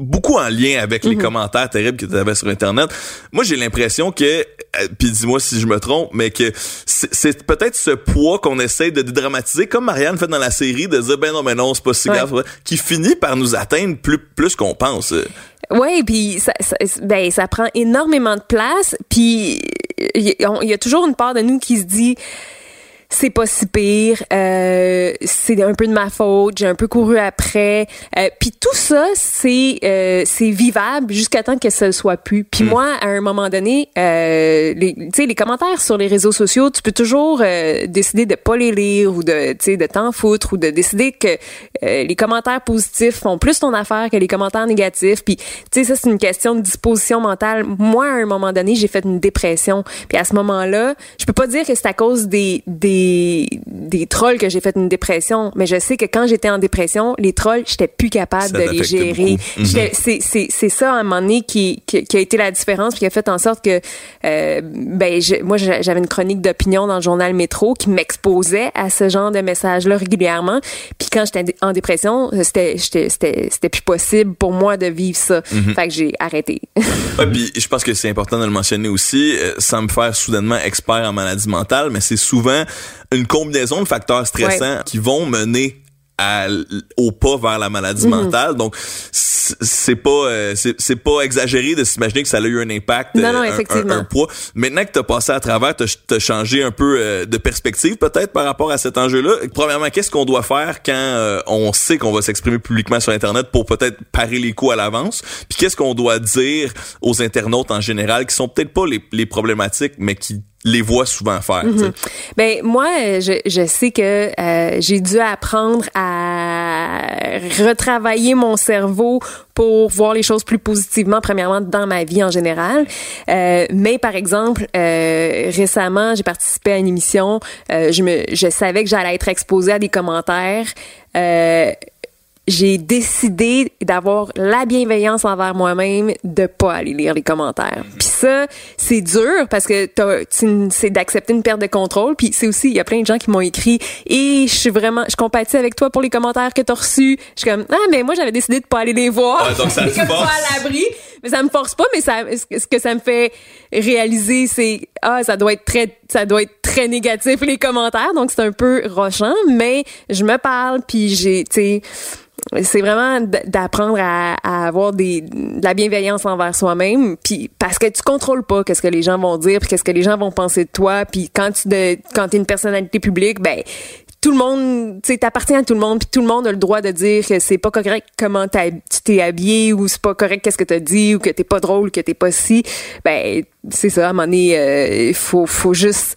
beaucoup 0.00 0.36
en 0.36 0.48
lien 0.48 0.78
avec 0.80 1.02
les 1.04 1.16
commentaires 1.16 1.68
terribles 1.68 1.96
que 1.96 2.06
tu 2.06 2.16
avais 2.16 2.36
sur 2.36 2.46
internet. 2.46 2.88
Moi, 3.32 3.42
j'ai 3.42 3.56
l'impression 3.56 4.12
que 4.12 4.24
euh, 4.24 4.86
puis 4.96 5.10
dis-moi 5.10 5.40
si 5.40 5.58
je 5.60 5.66
me 5.66 5.80
trompe, 5.80 6.10
mais 6.12 6.30
que 6.30 6.52
c'est 6.86 7.42
peut-être 7.44 7.74
ce 7.74 7.90
poids 7.92 8.38
qu'on 8.38 8.60
essaie 8.60 8.92
de 8.92 9.02
dédramatiser 9.02 9.66
comme 9.66 9.86
Marianne 9.86 10.16
fait 10.16 10.28
dans 10.28 10.38
la 10.38 10.52
série 10.52 10.86
de 10.86 11.00
dire 11.00 11.18
ben 11.18 11.32
non 11.32 11.42
mais 11.42 11.56
non, 11.56 11.74
c'est 11.74 11.82
pas 11.82 11.94
si 11.94 12.08
Ouais. 12.10 12.16
grave 12.16 12.44
qui 12.62 12.76
finit 12.76 13.16
par 13.16 13.34
nous 13.34 13.56
atteindre 13.56 13.96
plus 13.96 14.18
plus 14.18 14.54
qu'on 14.54 14.74
pense. 14.74 15.12
Oui, 15.70 16.02
puis 16.02 16.40
ça, 16.40 16.52
ben, 17.02 17.30
ça 17.30 17.46
prend 17.48 17.66
énormément 17.74 18.36
de 18.36 18.40
place. 18.42 18.96
Puis 19.10 19.60
il 20.14 20.28
y, 20.40 20.46
on- 20.46 20.62
il 20.62 20.68
y 20.68 20.72
a 20.72 20.78
toujours 20.78 21.06
une 21.06 21.14
part 21.14 21.34
de 21.34 21.40
nous 21.40 21.58
qui 21.58 21.76
se 21.78 21.84
dit 21.84 22.16
c'est 23.10 23.30
pas 23.30 23.46
si 23.46 23.64
pire, 23.66 24.22
euh, 24.34 25.12
c'est 25.24 25.62
un 25.62 25.72
peu 25.72 25.86
de 25.86 25.92
ma 25.92 26.10
faute, 26.10 26.58
j'ai 26.58 26.66
un 26.66 26.74
peu 26.74 26.88
couru 26.88 27.18
après. 27.18 27.86
Euh, 28.18 28.28
puis 28.38 28.52
tout 28.52 28.74
ça, 28.74 29.06
c'est 29.14 29.78
euh, 29.82 30.24
c'est 30.26 30.50
vivable 30.50 31.12
jusqu'à 31.12 31.42
temps 31.42 31.56
que 31.56 31.70
ça 31.70 31.86
le 31.86 31.92
soit 31.92 32.18
plus. 32.18 32.44
Puis 32.44 32.64
moi, 32.64 32.86
à 33.00 33.08
un 33.08 33.22
moment 33.22 33.48
donné, 33.48 33.88
euh, 33.96 34.74
les, 34.74 34.94
tu 34.94 35.08
sais, 35.14 35.26
les 35.26 35.34
commentaires 35.34 35.80
sur 35.80 35.96
les 35.96 36.06
réseaux 36.06 36.32
sociaux, 36.32 36.68
tu 36.68 36.82
peux 36.82 36.92
toujours 36.92 37.40
euh, 37.42 37.86
décider 37.86 38.26
de 38.26 38.34
pas 38.34 38.58
les 38.58 38.72
lire 38.72 39.14
ou 39.14 39.22
de, 39.22 39.52
tu 39.52 39.58
sais, 39.60 39.76
de 39.78 39.86
t'en 39.86 40.12
foutre 40.12 40.52
ou 40.52 40.56
de 40.58 40.68
décider 40.68 41.12
que 41.12 41.28
euh, 41.82 42.04
les 42.04 42.14
commentaires 42.14 42.60
positifs 42.60 43.20
font 43.20 43.38
plus 43.38 43.58
ton 43.58 43.72
affaire 43.72 44.10
que 44.10 44.18
les 44.18 44.28
commentaires 44.28 44.66
négatifs. 44.66 45.24
Puis, 45.24 45.36
tu 45.36 45.44
sais, 45.72 45.84
ça 45.84 45.96
c'est 45.96 46.10
une 46.10 46.18
question 46.18 46.54
de 46.54 46.60
disposition 46.60 47.20
mentale. 47.20 47.64
Moi, 47.64 48.06
à 48.06 48.16
un 48.16 48.26
moment 48.26 48.52
donné, 48.52 48.74
j'ai 48.74 48.88
fait 48.88 49.04
une 49.04 49.18
dépression. 49.18 49.82
Puis 50.10 50.18
à 50.18 50.24
ce 50.24 50.34
moment-là, 50.34 50.94
je 51.18 51.24
peux 51.24 51.32
pas 51.32 51.46
dire 51.46 51.64
que 51.64 51.74
c'est 51.74 51.86
à 51.86 51.94
cause 51.94 52.28
des 52.28 52.62
des 52.66 52.97
des 53.66 54.06
trolls 54.06 54.38
que 54.38 54.48
j'ai 54.48 54.60
fait 54.60 54.74
une 54.76 54.88
dépression, 54.88 55.52
mais 55.54 55.66
je 55.66 55.78
sais 55.78 55.96
que 55.96 56.04
quand 56.04 56.26
j'étais 56.26 56.50
en 56.50 56.58
dépression, 56.58 57.14
les 57.18 57.32
trolls, 57.32 57.62
j'étais 57.66 57.88
plus 57.88 58.10
capable 58.10 58.48
Ça 58.56 58.58
de 58.66 58.70
les 58.70 58.84
gérer. 58.84 59.36
Mhm. 59.56 59.64
C'est 59.94 60.68
ça 60.68 60.92
à 60.92 60.96
un 60.96 61.02
moment 61.02 61.20
donné 61.20 61.42
qui 61.42 61.82
qui, 61.86 62.04
qui 62.04 62.16
a 62.16 62.20
été 62.20 62.36
la 62.36 62.50
différence 62.50 62.94
puis 62.94 63.00
qui 63.00 63.06
a 63.06 63.10
fait 63.10 63.28
en 63.28 63.38
sorte 63.38 63.64
que 63.64 63.80
euh, 64.24 64.60
ben 64.64 65.20
je- 65.20 65.42
moi 65.42 65.56
j'a- 65.56 65.82
j'avais 65.82 65.98
une 66.00 66.06
chronique 66.08 66.40
d'opinion 66.40 66.86
dans 66.86 66.96
le 66.96 67.02
journal 67.02 67.34
Métro 67.34 67.74
qui 67.74 67.90
m'exposait 67.90 68.70
à 68.74 68.90
ce 68.90 69.08
genre 69.08 69.30
de 69.30 69.40
messages 69.40 69.86
là 69.86 69.96
régulièrement. 69.96 70.60
Puis 70.98 71.08
quand 71.12 71.24
j'étais 71.24 71.54
en 71.62 71.72
dépression, 71.72 72.30
c'était 72.42 73.68
plus 73.70 73.82
possible 73.82 74.34
pour 74.34 74.52
moi 74.52 74.76
de 74.76 74.86
vivre 74.86 75.16
ça. 75.18 75.42
Mhm. 75.52 75.74
Fait 75.74 75.88
que 75.88 75.94
j'ai 75.94 76.12
arrêté. 76.18 76.60
Puis 77.32 77.52
je 77.56 77.68
pense 77.68 77.84
que 77.84 77.94
c'est 77.94 78.08
important 78.08 78.38
de 78.38 78.44
le 78.44 78.50
mentionner 78.50 78.88
aussi, 78.88 79.36
euh, 79.36 79.52
sans 79.58 79.82
me 79.82 79.88
faire 79.88 80.14
soudainement 80.14 80.56
expert 80.58 81.04
en 81.08 81.12
maladie 81.12 81.48
mentale, 81.48 81.90
mais 81.90 82.00
c'est 82.00 82.16
souvent 82.16 82.62
une 83.12 83.26
combinaison 83.26 83.80
de 83.82 83.86
facteurs 83.88 84.26
stressants 84.26 84.82
qui 84.84 84.98
vont 84.98 85.26
mener 85.26 85.82
à 86.20 86.48
au 86.96 87.12
pas 87.12 87.36
vers 87.36 87.58
la 87.60 87.70
maladie 87.70 88.04
Mhm. 88.04 88.10
mentale. 88.10 88.54
Donc 88.56 88.74
c'est 89.12 89.94
pas 89.96 90.10
euh, 90.10 90.54
c'est 90.56 90.96
pas 90.96 91.20
exagéré 91.22 91.74
de 91.76 91.84
s'imaginer 91.84 92.22
que 92.24 92.28
ça 92.28 92.38
a 92.38 92.40
eu 92.40 92.60
un 92.60 92.68
impact 92.70 93.14
Non, 93.14 93.32
non, 93.32 93.38
euh, 93.38 93.42
un- 93.42 93.44
effectivement. 93.44 93.94
un, 93.94 93.98
un 94.00 94.04
poids. 94.04 94.26
Maintenant 94.56 94.84
que 94.84 94.90
tu 94.92 94.98
as 94.98 95.04
passé 95.04 95.30
à 95.32 95.40
travers, 95.40 95.74
tu 95.76 95.84
as 95.84 96.18
changé 96.18 96.62
un 96.64 96.70
peu 96.72 96.96
euh, 96.98 97.24
de 97.24 97.36
perspective 97.38 97.96
peut-être 97.96 98.32
par 98.32 98.44
rapport 98.44 98.70
à 98.72 98.78
cet 98.78 98.98
enjeu-là. 98.98 99.32
Premièrement, 99.54 99.90
qu'est-ce 99.90 100.10
qu'on 100.10 100.24
doit 100.24 100.42
faire 100.42 100.82
quand 100.82 100.92
euh, 100.92 101.40
on 101.46 101.72
sait 101.72 101.98
qu'on 101.98 102.12
va 102.12 102.20
s'exprimer 102.20 102.58
publiquement 102.58 102.98
sur 103.00 103.12
internet 103.12 103.46
pour 103.52 103.64
peut-être 103.64 103.98
parer 104.10 104.38
les 104.38 104.52
coups 104.52 104.72
à 104.72 104.76
l'avance? 104.76 105.22
Puis 105.48 105.56
qu'est-ce 105.58 105.76
qu'on 105.76 105.94
doit 105.94 106.18
dire 106.18 106.72
aux 107.00 107.22
internautes 107.22 107.70
en 107.70 107.80
général 107.80 108.26
qui 108.26 108.34
sont 108.34 108.48
peut-être 108.48 108.72
pas 108.74 108.86
les, 108.86 109.02
les 109.12 109.26
problématiques 109.26 109.94
mais 109.98 110.16
qui 110.16 110.42
les 110.64 110.82
voient 110.82 111.06
souvent 111.06 111.40
faire. 111.40 111.62
tu 111.62 111.78
sais. 111.78 111.92
Ben 112.36 112.62
moi, 112.62 112.86
je, 113.20 113.40
je 113.46 113.66
sais 113.66 113.90
que 113.90 114.30
euh, 114.38 114.76
j'ai 114.80 115.00
dû 115.00 115.18
apprendre 115.20 115.84
à 115.94 116.88
à 116.88 117.38
retravailler 117.64 118.34
mon 118.34 118.56
cerveau 118.56 119.20
pour 119.54 119.88
voir 119.90 120.14
les 120.14 120.22
choses 120.22 120.44
plus 120.44 120.58
positivement, 120.58 121.20
premièrement 121.20 121.60
dans 121.60 121.86
ma 121.86 122.04
vie 122.04 122.22
en 122.22 122.30
général. 122.30 122.86
Euh, 123.28 123.66
mais 123.72 123.98
par 123.98 124.14
exemple, 124.14 124.66
euh, 124.76 125.50
récemment, 125.54 126.14
j'ai 126.14 126.22
participé 126.22 126.72
à 126.72 126.76
une 126.78 126.88
émission. 126.88 127.40
Euh, 127.72 127.92
je 127.92 128.02
me, 128.02 128.22
je 128.32 128.48
savais 128.50 128.84
que 128.84 128.90
j'allais 128.90 129.14
être 129.14 129.28
exposée 129.28 129.72
à 129.72 129.78
des 129.78 129.88
commentaires. 129.88 130.66
Euh, 131.16 131.72
j'ai 132.48 132.78
décidé 132.78 133.72
d'avoir 133.82 134.32
la 134.34 134.64
bienveillance 134.64 135.24
envers 135.26 135.54
moi-même 135.54 136.12
de 136.24 136.46
pas 136.46 136.72
aller 136.72 136.94
lire 136.94 137.12
les 137.12 137.22
commentaires. 137.22 137.84
Puis 137.98 138.08
ça, 138.08 138.46
c'est 138.78 139.02
dur 139.02 139.46
parce 139.50 139.66
que 139.66 139.88
c'est 140.70 140.90
d'accepter 140.90 141.34
une 141.34 141.42
perte 141.42 141.60
de 141.60 141.66
contrôle. 141.66 142.16
Puis 142.16 142.30
c'est 142.32 142.48
aussi, 142.48 142.68
il 142.68 142.74
y 142.74 142.80
a 142.80 142.84
plein 142.84 143.02
de 143.02 143.06
gens 143.06 143.18
qui 143.18 143.30
m'ont 143.30 143.42
écrit 143.42 143.78
et 144.06 144.46
je 144.48 144.54
suis 144.54 144.70
vraiment, 144.70 145.04
je 145.08 145.14
compatis 145.14 145.58
avec 145.58 145.76
toi 145.76 145.90
pour 145.90 146.00
les 146.00 146.08
commentaires 146.08 146.54
que 146.54 146.62
t'as 146.62 146.74
reçus. 146.74 147.18
Je 147.36 147.42
suis 147.42 147.50
comme 147.50 147.66
ah 147.70 147.76
mais 147.90 148.02
moi 148.02 148.14
j'avais 148.14 148.32
décidé 148.32 148.60
de 148.60 148.66
pas 148.66 148.80
aller 148.80 148.94
les 148.94 149.10
voir. 149.10 149.46
Ouais, 149.46 149.54
donc 149.54 149.70
ça 149.70 149.82
Comme 149.98 150.06
force. 150.06 150.22
pas 150.22 150.32
à 150.54 150.58
l'abri. 150.58 150.84
Mais 151.22 151.28
ça 151.28 151.42
me 151.42 151.50
force 151.50 151.74
pas, 151.74 151.84
mais 151.92 152.00
ça, 152.00 152.22
ce 152.32 152.66
que 152.66 152.78
ça 152.78 152.94
me 152.94 153.00
fait 153.00 153.32
réaliser, 153.72 154.46
c'est 154.46 154.88
ah 155.02 155.22
ça 155.22 155.36
doit 155.36 155.52
être 155.52 155.64
très, 155.64 155.98
ça 156.10 156.24
doit 156.24 156.42
être 156.42 156.62
très 156.62 156.88
négatif 156.88 157.40
les 157.42 157.58
commentaires. 157.58 158.14
Donc 158.14 158.30
c'est 158.30 158.42
un 158.42 158.52
peu 158.52 158.82
rochant, 158.88 159.34
mais 159.48 159.84
je 160.08 160.24
me 160.24 160.38
parle 160.38 160.80
puis 160.86 161.08
j'ai, 161.14 161.44
tu 161.44 161.54
sais 161.54 161.82
c'est 162.62 162.80
vraiment 162.80 163.20
d'apprendre 163.20 163.98
à, 164.00 164.66
avoir 164.66 164.92
des 164.92 165.20
de 165.20 165.62
la 165.62 165.74
bienveillance 165.74 166.24
envers 166.24 166.54
soi-même 166.54 167.16
puis 167.22 167.50
parce 167.58 167.78
que 167.78 167.86
tu 167.86 168.02
contrôles 168.02 168.42
pas 168.42 168.64
qu'est-ce 168.64 168.82
que 168.82 168.88
les 168.88 169.02
gens 169.02 169.18
vont 169.18 169.36
dire 169.36 169.60
puis 169.60 169.68
qu'est-ce 169.68 169.84
que 169.84 169.92
les 169.92 170.02
gens 170.02 170.16
vont 170.16 170.32
penser 170.32 170.64
de 170.64 170.70
toi 170.70 171.04
puis 171.04 171.30
quand 171.34 171.52
tu 171.52 171.68
de, 171.68 171.98
quand 172.14 172.28
t'es 172.28 172.38
une 172.38 172.46
personnalité 172.46 173.00
publique 173.00 173.40
ben 173.40 173.62
tout 174.20 174.32
le 174.32 174.36
monde, 174.36 175.00
tu 175.02 175.12
sais, 175.12 175.18
t'appartiens 175.18 175.60
à 175.60 175.62
tout 175.62 175.74
le 175.74 175.80
monde, 175.80 176.00
puis 176.00 176.08
tout 176.10 176.20
le 176.20 176.26
monde 176.26 176.46
a 176.46 176.50
le 176.50 176.58
droit 176.58 176.80
de 176.80 176.90
dire 176.90 177.24
que 177.24 177.38
c'est 177.38 177.58
pas 177.58 177.70
correct 177.70 178.08
comment 178.18 178.46
tu 178.48 178.58
t'es 179.04 179.20
habillé 179.20 179.72
ou 179.72 179.86
c'est 179.86 180.00
pas 180.00 180.14
correct 180.14 180.42
qu'est-ce 180.42 180.58
que 180.58 180.64
t'as 180.64 180.80
dit 180.80 181.14
ou 181.14 181.20
que 181.20 181.30
t'es 181.30 181.44
pas 181.44 181.60
drôle, 181.60 181.90
que 181.90 182.00
t'es 182.00 182.14
pas 182.14 182.32
si. 182.32 182.64
Ben, 183.04 183.44
c'est 183.70 183.90
ça, 183.90 184.06
à 184.06 184.10
un 184.10 184.12
moment 184.12 184.24
donné, 184.24 184.58
euh, 184.58 185.08
il 185.10 185.14
faut, 185.14 185.46
faut 185.46 185.72
juste 185.72 186.16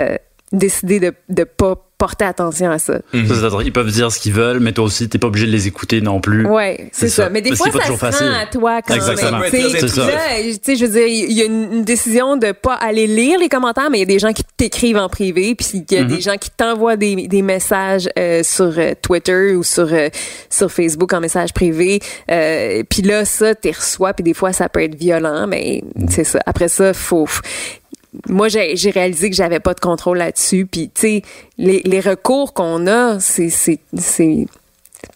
euh, 0.00 0.16
décider 0.50 0.98
de, 0.98 1.12
de 1.28 1.44
pas 1.44 1.85
porter 1.98 2.24
attention 2.26 2.70
à 2.70 2.78
ça. 2.78 2.94
Ça, 2.94 3.00
c'est-à-dire, 3.12 3.62
Ils 3.62 3.72
peuvent 3.72 3.90
dire 3.90 4.12
ce 4.12 4.18
qu'ils 4.18 4.32
veulent, 4.34 4.60
mais 4.60 4.72
toi 4.72 4.84
aussi, 4.84 5.08
t'es 5.08 5.18
pas 5.18 5.28
obligé 5.28 5.46
de 5.46 5.52
les 5.52 5.66
écouter 5.66 6.00
non 6.00 6.20
plus. 6.20 6.46
Ouais, 6.46 6.88
c'est 6.92 7.08
ça. 7.08 7.24
ça. 7.24 7.30
Mais 7.30 7.40
des 7.40 7.50
Parce 7.50 7.70
fois, 7.70 7.80
ça 7.80 7.86
se 7.86 7.92
rend 7.92 7.96
facile. 7.98 8.26
à 8.26 8.46
toi 8.46 8.82
quand 8.82 8.94
Exactement. 8.94 9.38
même. 9.38 9.50
Tu 9.50 9.60
sais, 9.62 9.78
C'est 9.80 9.88
ça. 9.88 10.06
là, 10.06 10.12
tu 10.42 10.58
sais, 10.62 10.76
je 10.76 10.84
veux 10.84 10.92
dire, 10.92 11.06
il 11.06 11.32
y 11.32 11.42
a 11.42 11.46
une, 11.46 11.72
une 11.72 11.84
décision 11.84 12.36
de 12.36 12.52
pas 12.52 12.74
aller 12.74 13.06
lire 13.06 13.38
les 13.38 13.48
commentaires, 13.48 13.88
mais 13.90 13.98
il 13.98 14.00
y 14.00 14.04
a 14.04 14.06
des 14.06 14.18
gens 14.18 14.32
qui 14.32 14.42
t'écrivent 14.56 14.98
en 14.98 15.08
privé, 15.08 15.54
puis 15.54 15.66
il 15.90 15.94
y 15.94 15.98
a 15.98 16.04
des 16.04 16.20
gens 16.20 16.36
qui 16.36 16.50
t'envoient 16.50 16.96
des, 16.96 17.28
des 17.28 17.42
messages 17.42 18.08
euh, 18.18 18.42
sur 18.42 18.72
euh, 18.78 18.92
Twitter 19.00 19.54
ou 19.54 19.62
sur 19.62 19.88
euh, 19.92 20.08
sur 20.50 20.70
Facebook 20.70 21.12
en 21.14 21.20
message 21.20 21.52
privé. 21.54 22.00
Euh, 22.30 22.82
puis 22.88 23.02
là, 23.02 23.24
ça, 23.24 23.54
t'es 23.54 23.70
reçois, 23.70 24.12
puis 24.12 24.22
des 24.24 24.34
fois, 24.34 24.52
ça 24.52 24.68
peut 24.68 24.82
être 24.82 24.96
violent, 24.96 25.46
mais 25.46 25.82
c'est 26.10 26.24
ça. 26.24 26.40
Après 26.46 26.68
ça, 26.68 26.92
faut 26.92 27.26
moi 28.28 28.48
j'ai 28.48 28.90
réalisé 28.90 29.30
que 29.30 29.36
j'avais 29.36 29.60
pas 29.60 29.74
de 29.74 29.80
contrôle 29.80 30.18
là-dessus 30.18 30.66
puis 30.70 30.90
tu 30.94 31.00
sais 31.00 31.22
les, 31.58 31.80
les 31.84 32.00
recours 32.00 32.52
qu'on 32.54 32.86
a 32.86 33.18
c'est 33.20 33.78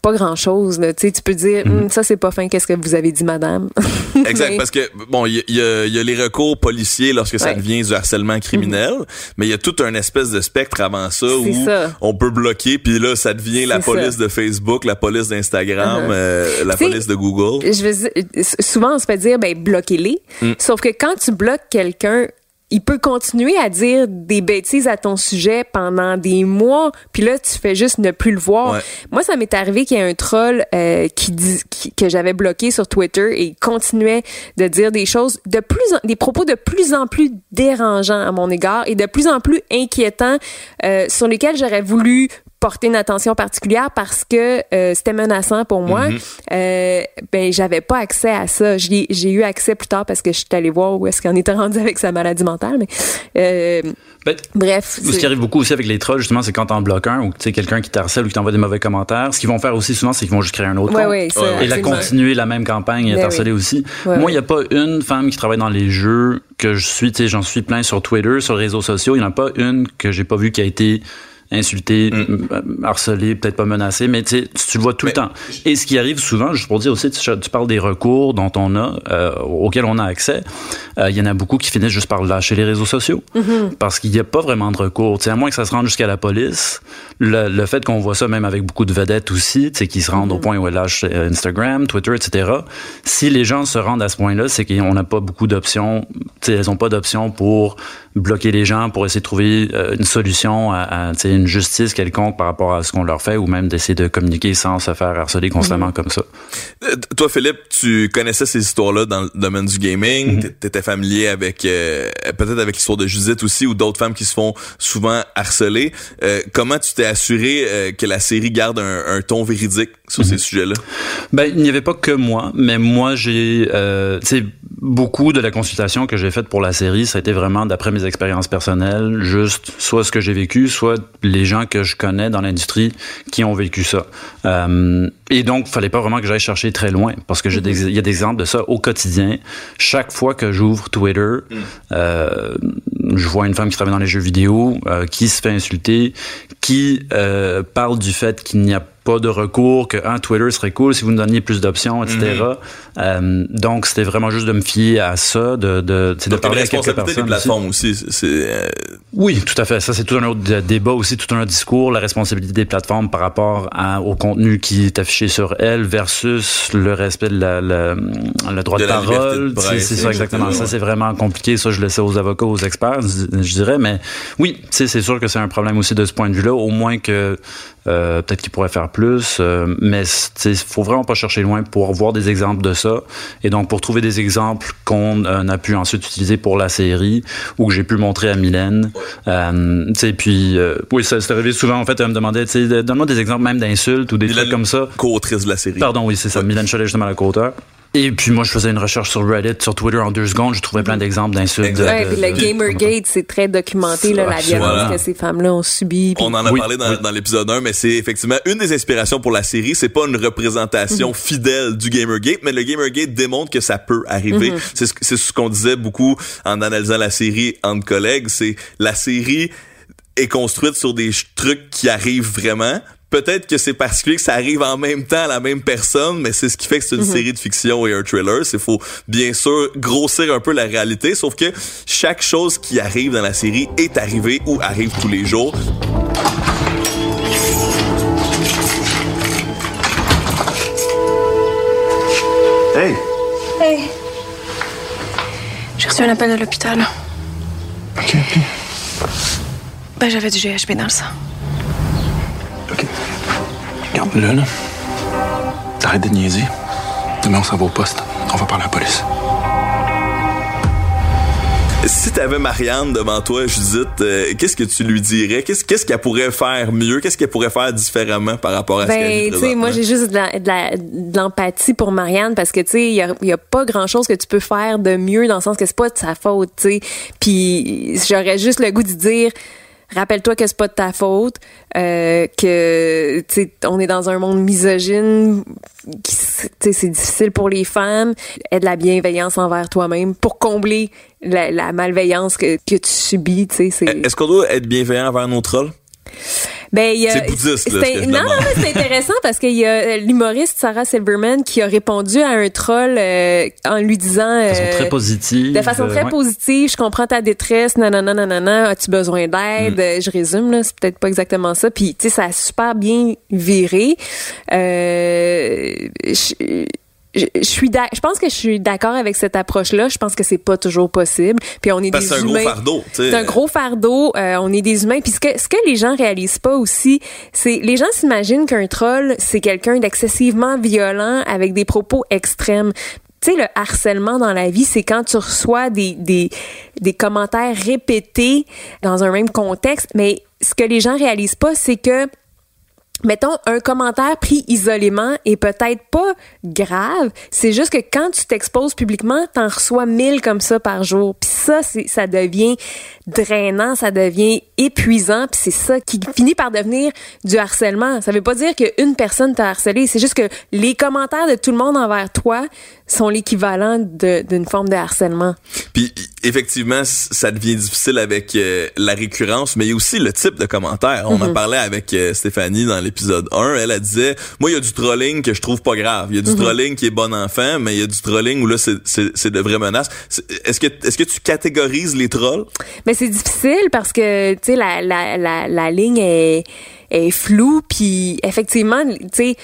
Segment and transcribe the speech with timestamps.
[0.02, 1.78] pas grand chose tu sais tu peux dire Mhm.
[1.84, 3.68] Hum, ça c'est pas fin qu'est-ce que vous avez dit madame?
[4.26, 6.14] Exact, Mais- parce que bon, il y, a- il y a, il y a les
[6.22, 7.54] recours policiers lorsque ça Ouais.
[7.56, 7.60] Mhm.
[7.62, 8.92] devient du harcèlement criminel,
[9.36, 11.92] mais il y a tout un espèce de spectre avant ça où ça.
[12.00, 14.22] on peut bloquer, puis là ça devient la police ça.
[14.24, 16.12] de Facebook, la police d'Instagram, Uh-huh.
[16.12, 17.64] euh, la police de Google.
[17.72, 20.52] je veux dire, souvent on se fait dire ben bloquez-les Mm.
[20.58, 22.26] sauf que quand tu bloques quelqu'un
[22.70, 27.38] il peut continuer à dire des bêtises à ton sujet pendant des mois, puis là
[27.38, 28.72] tu fais juste ne plus le voir.
[28.74, 28.78] Ouais.
[29.10, 32.32] Moi, ça m'est arrivé qu'il y a un troll euh, qui dit qui- que j'avais
[32.32, 34.22] bloqué sur Twitter et il continuait
[34.56, 38.32] de dire des choses de plus en- des propos de plus en plus dérangeants à
[38.32, 40.38] mon égard et de plus en plus inquiétants
[40.84, 42.28] euh, sur lesquels j'aurais voulu
[42.60, 46.08] porter une attention particulière parce que euh, c'était menaçant pour moi.
[46.52, 48.76] Euh, ben j'avais pas accès à ça.
[48.76, 51.52] J'ai eu accès plus tard parce que je suis allée voir où est-ce qu'on était
[51.52, 52.76] rendu avec sa maladie mentale.
[52.78, 52.86] Mais
[53.36, 53.82] euh,
[54.26, 57.06] Ben, bref, Ce qui arrive beaucoup aussi avec les trolls, justement, c'est quand t'en bloques
[57.06, 59.32] un ou tu sais quelqu'un qui t'harcèle ou qui t'envoie des mauvais commentaires.
[59.32, 61.10] Ce qu'ils vont faire aussi souvent, c'est qu'ils vont juste créer un autre Ouais, compte.
[61.10, 63.84] ouais, ça, et la continuer la même campagne et Ben harceler aussi.
[64.04, 66.86] Ouais, Moi, il n'y a pas une femme qui travaille dans les jeux que je
[66.86, 69.16] suis, tu sais, j'en suis plein sur Twitter, sur les réseaux sociaux.
[69.16, 71.00] Il n'y en a pas une que j'ai pas vue qui a été
[71.52, 72.38] insultée, euh,
[72.84, 75.30] harcelée, peut-être pas menacée, mais tu sais, tu le vois tout Mais- le temps.
[75.64, 78.52] Et ce qui arrive souvent, juste pour dire aussi, tu, tu parles des recours dont
[78.56, 80.42] on a, euh, auxquels on a accès,
[80.98, 83.22] euh, il y en a beaucoup qui finissent juste par lâcher les réseaux sociaux.
[83.78, 85.18] Parce qu'il n'y a pas vraiment de recours.
[85.18, 86.80] Tu sais, à moins que ça se rende jusqu'à la police,
[87.18, 90.02] le, le fait qu'on voit ça même avec beaucoup de vedettes aussi, tu sais, qui
[90.02, 92.50] se rendent au point où elles lâchent euh, Instagram, Twitter, etc.
[93.04, 96.06] Si les gens se rendent à ce point-là, c'est qu'on n'a pas beaucoup d'options.
[96.40, 97.76] Tu sais, elles n'ont pas d'options pour
[98.16, 102.46] bloquer les gens, pour essayer de trouver euh, une solution à, une justice quelconque par
[102.48, 105.48] rapport à ce qu'on leur fait, ou même d'essayer de communiquer sans se faire harceler
[105.50, 106.22] constamment comme ça.
[106.84, 110.36] Euh, Toi, Philippe, tu connaissais ces histoires-là dans le domaine du gaming?
[110.36, 110.40] Mhm.
[110.42, 114.24] T- T'étais familier avec euh, peut-être avec l'histoire de Judith aussi ou d'autres femmes qui
[114.24, 115.92] se font souvent harceler.
[116.24, 120.28] Euh, comment tu t'es assuré que la série garde un, un ton véridique sur Mhm.
[120.30, 120.74] ces sujets-là?
[121.32, 123.68] Ben, il n'y avait pas que moi, mais moi, j'ai,
[124.80, 127.90] beaucoup de la consultation que j'ai faite pour la série, ça a été vraiment d'après
[127.90, 132.30] mes expériences personnelles, juste soit ce que j'ai vécu, soit les gens que je connais
[132.30, 132.92] dans l'industrie
[133.30, 134.06] qui ont vécu ça.
[134.44, 137.94] Euh, et donc, fallait pas vraiment que j'aille chercher très loin, parce que des, il
[137.94, 139.38] y a des exemples de ça au quotidien.
[139.78, 141.36] Chaque fois que j'ouvre Twitter,
[141.92, 142.54] euh,
[143.14, 146.12] je vois une femme qui travaille dans les jeux vidéo, euh, qui se fait insulter,
[146.60, 150.72] qui euh, parle du fait qu'il n'y a pas de recours, que un Twitter serait
[150.72, 152.42] cool si vous nous donniez plus d'options, etc.
[152.98, 156.62] Euh, donc c'était vraiment juste de me fier à ça, de de, de il parler
[156.62, 157.14] à quelques des personnes.
[157.22, 157.26] aussi.
[157.26, 157.94] plateformes aussi.
[157.94, 158.68] C'est- C'est euh,
[159.12, 159.80] Oui, tout à fait.
[159.80, 162.64] Ça, c'est tout un autre dé- débat aussi, tout un autre discours, la responsabilité des
[162.64, 167.38] plateformes par rapport à- au contenu qui est affiché sur elles versus le respect de
[167.40, 169.54] la, la- le droit De parole.
[169.80, 170.52] C'est ça, exactement.
[170.52, 171.56] Ça, c'est vraiment compliqué.
[171.56, 173.78] Ça, je le sais aux avocats, aux experts, je dirais.
[173.78, 173.98] Mais
[174.38, 176.54] oui, c'est sûr que c'est un problème aussi de ce point de vue-là.
[176.54, 177.36] Au moins que
[177.86, 179.38] euh, peut-être qu'ils pourraient faire plus.
[179.40, 180.02] euh, mais
[180.44, 183.00] il faut vraiment pas chercher loin pour voir des exemples de ça.
[183.42, 187.24] Et donc, pour trouver des exemples qu'on euh, a pu ensuite utiliser pour la série
[187.58, 188.92] ou que j'ai pu montrer à Mylène,
[189.28, 191.80] Euh, puis euh, oui, ça c'est arrivé souvent.
[191.80, 192.44] En fait, elle me demandait,
[192.82, 194.88] donne-moi des exemples même d'insultes ou des trucs comme ça.
[194.96, 195.78] Co-autrice de la série.
[195.78, 196.42] Pardon, oui, c'est ça.
[196.42, 197.52] Mylène Cholet, justement, la co-auteur.
[197.92, 200.54] Et puis moi, je faisais une recherche sur Reddit, sur Twitter en deux secondes.
[200.54, 201.76] Je trouvais plein d'exemples d'insultes.
[201.76, 204.90] de- Ouais, de- le Gamergate, c'est très documenté, là, la violence Voilà.
[204.92, 206.14] que ces femmes-là ont subie.
[206.20, 206.96] On en a Oui, parlé dans, oui.
[207.02, 209.74] dans l'épisode 1, mais c'est effectivement une des inspirations pour la série.
[209.74, 214.52] C'est pas une représentation fidèle du Gamergate, mais le Gamergate démontre que ça peut arriver.
[214.74, 218.28] C'est ce, c'est ce qu'on disait beaucoup en analysant la série entre collègues.
[218.28, 219.50] C'est la série
[220.16, 222.80] est construite sur des trucs qui arrivent vraiment.
[223.10, 226.32] Peut-être que c'est particulier que ça arrive en même temps à la même personne, mais
[226.32, 228.46] c'est ce qui fait que c'est une série de fiction et un thriller.
[228.46, 231.52] C'est faut bien sûr grossir un peu la réalité, sauf que
[231.86, 235.52] chaque chose qui arrive dans la série est arrivée ou arrive tous les jours.
[242.76, 242.94] Hey!
[243.60, 243.80] Hey.
[245.78, 246.86] J'ai reçu un appel de l'hôpital.
[247.98, 248.38] OK, OK.
[249.98, 251.06] Ben, j'avais du GHB dans le sang.
[252.72, 252.84] OK.
[253.92, 254.42] Regarde, là.
[255.78, 256.42] T'arrêtes de niaiser.
[257.24, 258.02] Demain, on s'en va au poste.
[258.32, 259.02] On va parler à la police.
[261.86, 265.42] Si t'avais Marianne devant toi, Judith, euh, qu'est-ce que tu lui dirais?
[265.42, 267.00] Qu'est-ce qu'est-ce qu'elle pourrait faire mieux?
[267.00, 269.70] Qu'est-ce qu'elle pourrait faire différemment par rapport à ce qu'elle Ben, vit tu sais, moi,
[269.70, 272.94] j'ai juste de la- de la- de l'empathie pour Marianne parce que, tu sais, il
[272.94, 275.56] y a, y a pas grand-chose que tu peux faire de mieux dans le sens
[275.56, 276.80] que c'est pas de sa faute, tu sais.
[277.18, 279.32] Puis, j'aurais juste le goût de dire,
[279.94, 281.36] rappelle-toi que c'est pas de ta faute,
[281.76, 283.22] euh, que,
[283.66, 285.44] on est dans un monde misogyne,
[286.08, 288.14] c'est difficile pour les femmes.
[288.50, 290.90] Aie de la bienveillance envers toi-même pour combler
[291.22, 295.70] la, la malveillance que, que tu subis, Est-ce qu'on doit être bienveillant envers nos trolls?
[296.72, 299.52] Ben, il y a- C'est bouddhiste, là, c'est- non, non, mais c'est intéressant parce qu'il
[299.56, 303.98] y a euh, l'humoriste Sarah Silverman qui a répondu à un troll euh, en lui
[303.98, 305.52] disant De façon euh, très positive.
[305.52, 306.10] de façon très euh, ouais.
[306.10, 309.78] positive, je comprends ta détresse, nanana, nanana, as-tu besoin d'aide?
[309.78, 310.00] Mm.
[310.00, 311.70] Je résume, là, c'est peut-être pas exactement ça.
[311.72, 313.96] Puis, tu sais, ça a super bien viré.
[314.52, 315.72] Euh,
[316.06, 316.64] je,
[317.14, 319.88] je, je suis je pense que je suis d'accord avec cette approche-là.
[319.88, 321.38] Je pense que c'est pas toujours possible.
[321.60, 322.42] Puis on est Parce des c'est un gros humains.
[322.42, 322.84] fardeau.
[322.92, 324.12] C'est un gros fardeau.
[324.16, 325.00] euh, on est des humains.
[325.00, 327.00] Puis ce que, ce que les gens réalisent pas aussi,
[327.32, 332.72] c'est les gens s'imaginent qu'un troll, c'est quelqu'un d'excessivement violent avec des propos extrêmes.
[333.20, 336.30] Tu sais, le harcèlement dans la vie, c'est quand tu reçois des, des,
[336.80, 338.46] des commentaires répétés
[338.82, 339.88] dans un même contexte.
[339.94, 342.06] Mais ce que les gens réalisent pas, c'est que
[343.04, 347.10] mettons, un commentaire pris isolément est peut-être pas grave.
[347.30, 351.14] C'est juste que quand tu t'exposes publiquement, t'en reçois mille comme ça par jour.
[351.14, 352.56] Puis ça, c'est, ça devient
[353.06, 355.26] drainant, ça devient épuisant.
[355.30, 356.92] Puis c'est ça qui finit par devenir
[357.24, 358.00] du harcèlement.
[358.00, 359.86] Ça veut pas dire qu'une personne t'a harcelé.
[359.86, 362.46] C'est juste que les commentaires de tout le monde envers toi
[362.86, 365.34] sont l'équivalent de- d'une forme de harcèlement.
[365.72, 370.12] Puis effectivement, ça devient difficile avec euh, la récurrence, mais il y a aussi le
[370.12, 371.04] type de commentaire.
[371.08, 373.54] On en parlait avec euh, Stéphanie dans l'épisode 1.
[373.54, 376.08] Elle, elle disait, moi, il y a du trolling que je trouve pas grave.
[376.10, 378.42] Il y a du trolling qui est bon enfant, mais il y a du trolling
[378.42, 379.88] où là, c'est- de vraies menaces.
[380.44, 382.44] Est-ce que, est-ce que tu catégorises les trolls?
[382.86, 386.44] Mais c'est difficile parce que tu sais la, la, la, la ligne est,
[386.90, 389.36] est floue puis effectivement tu sais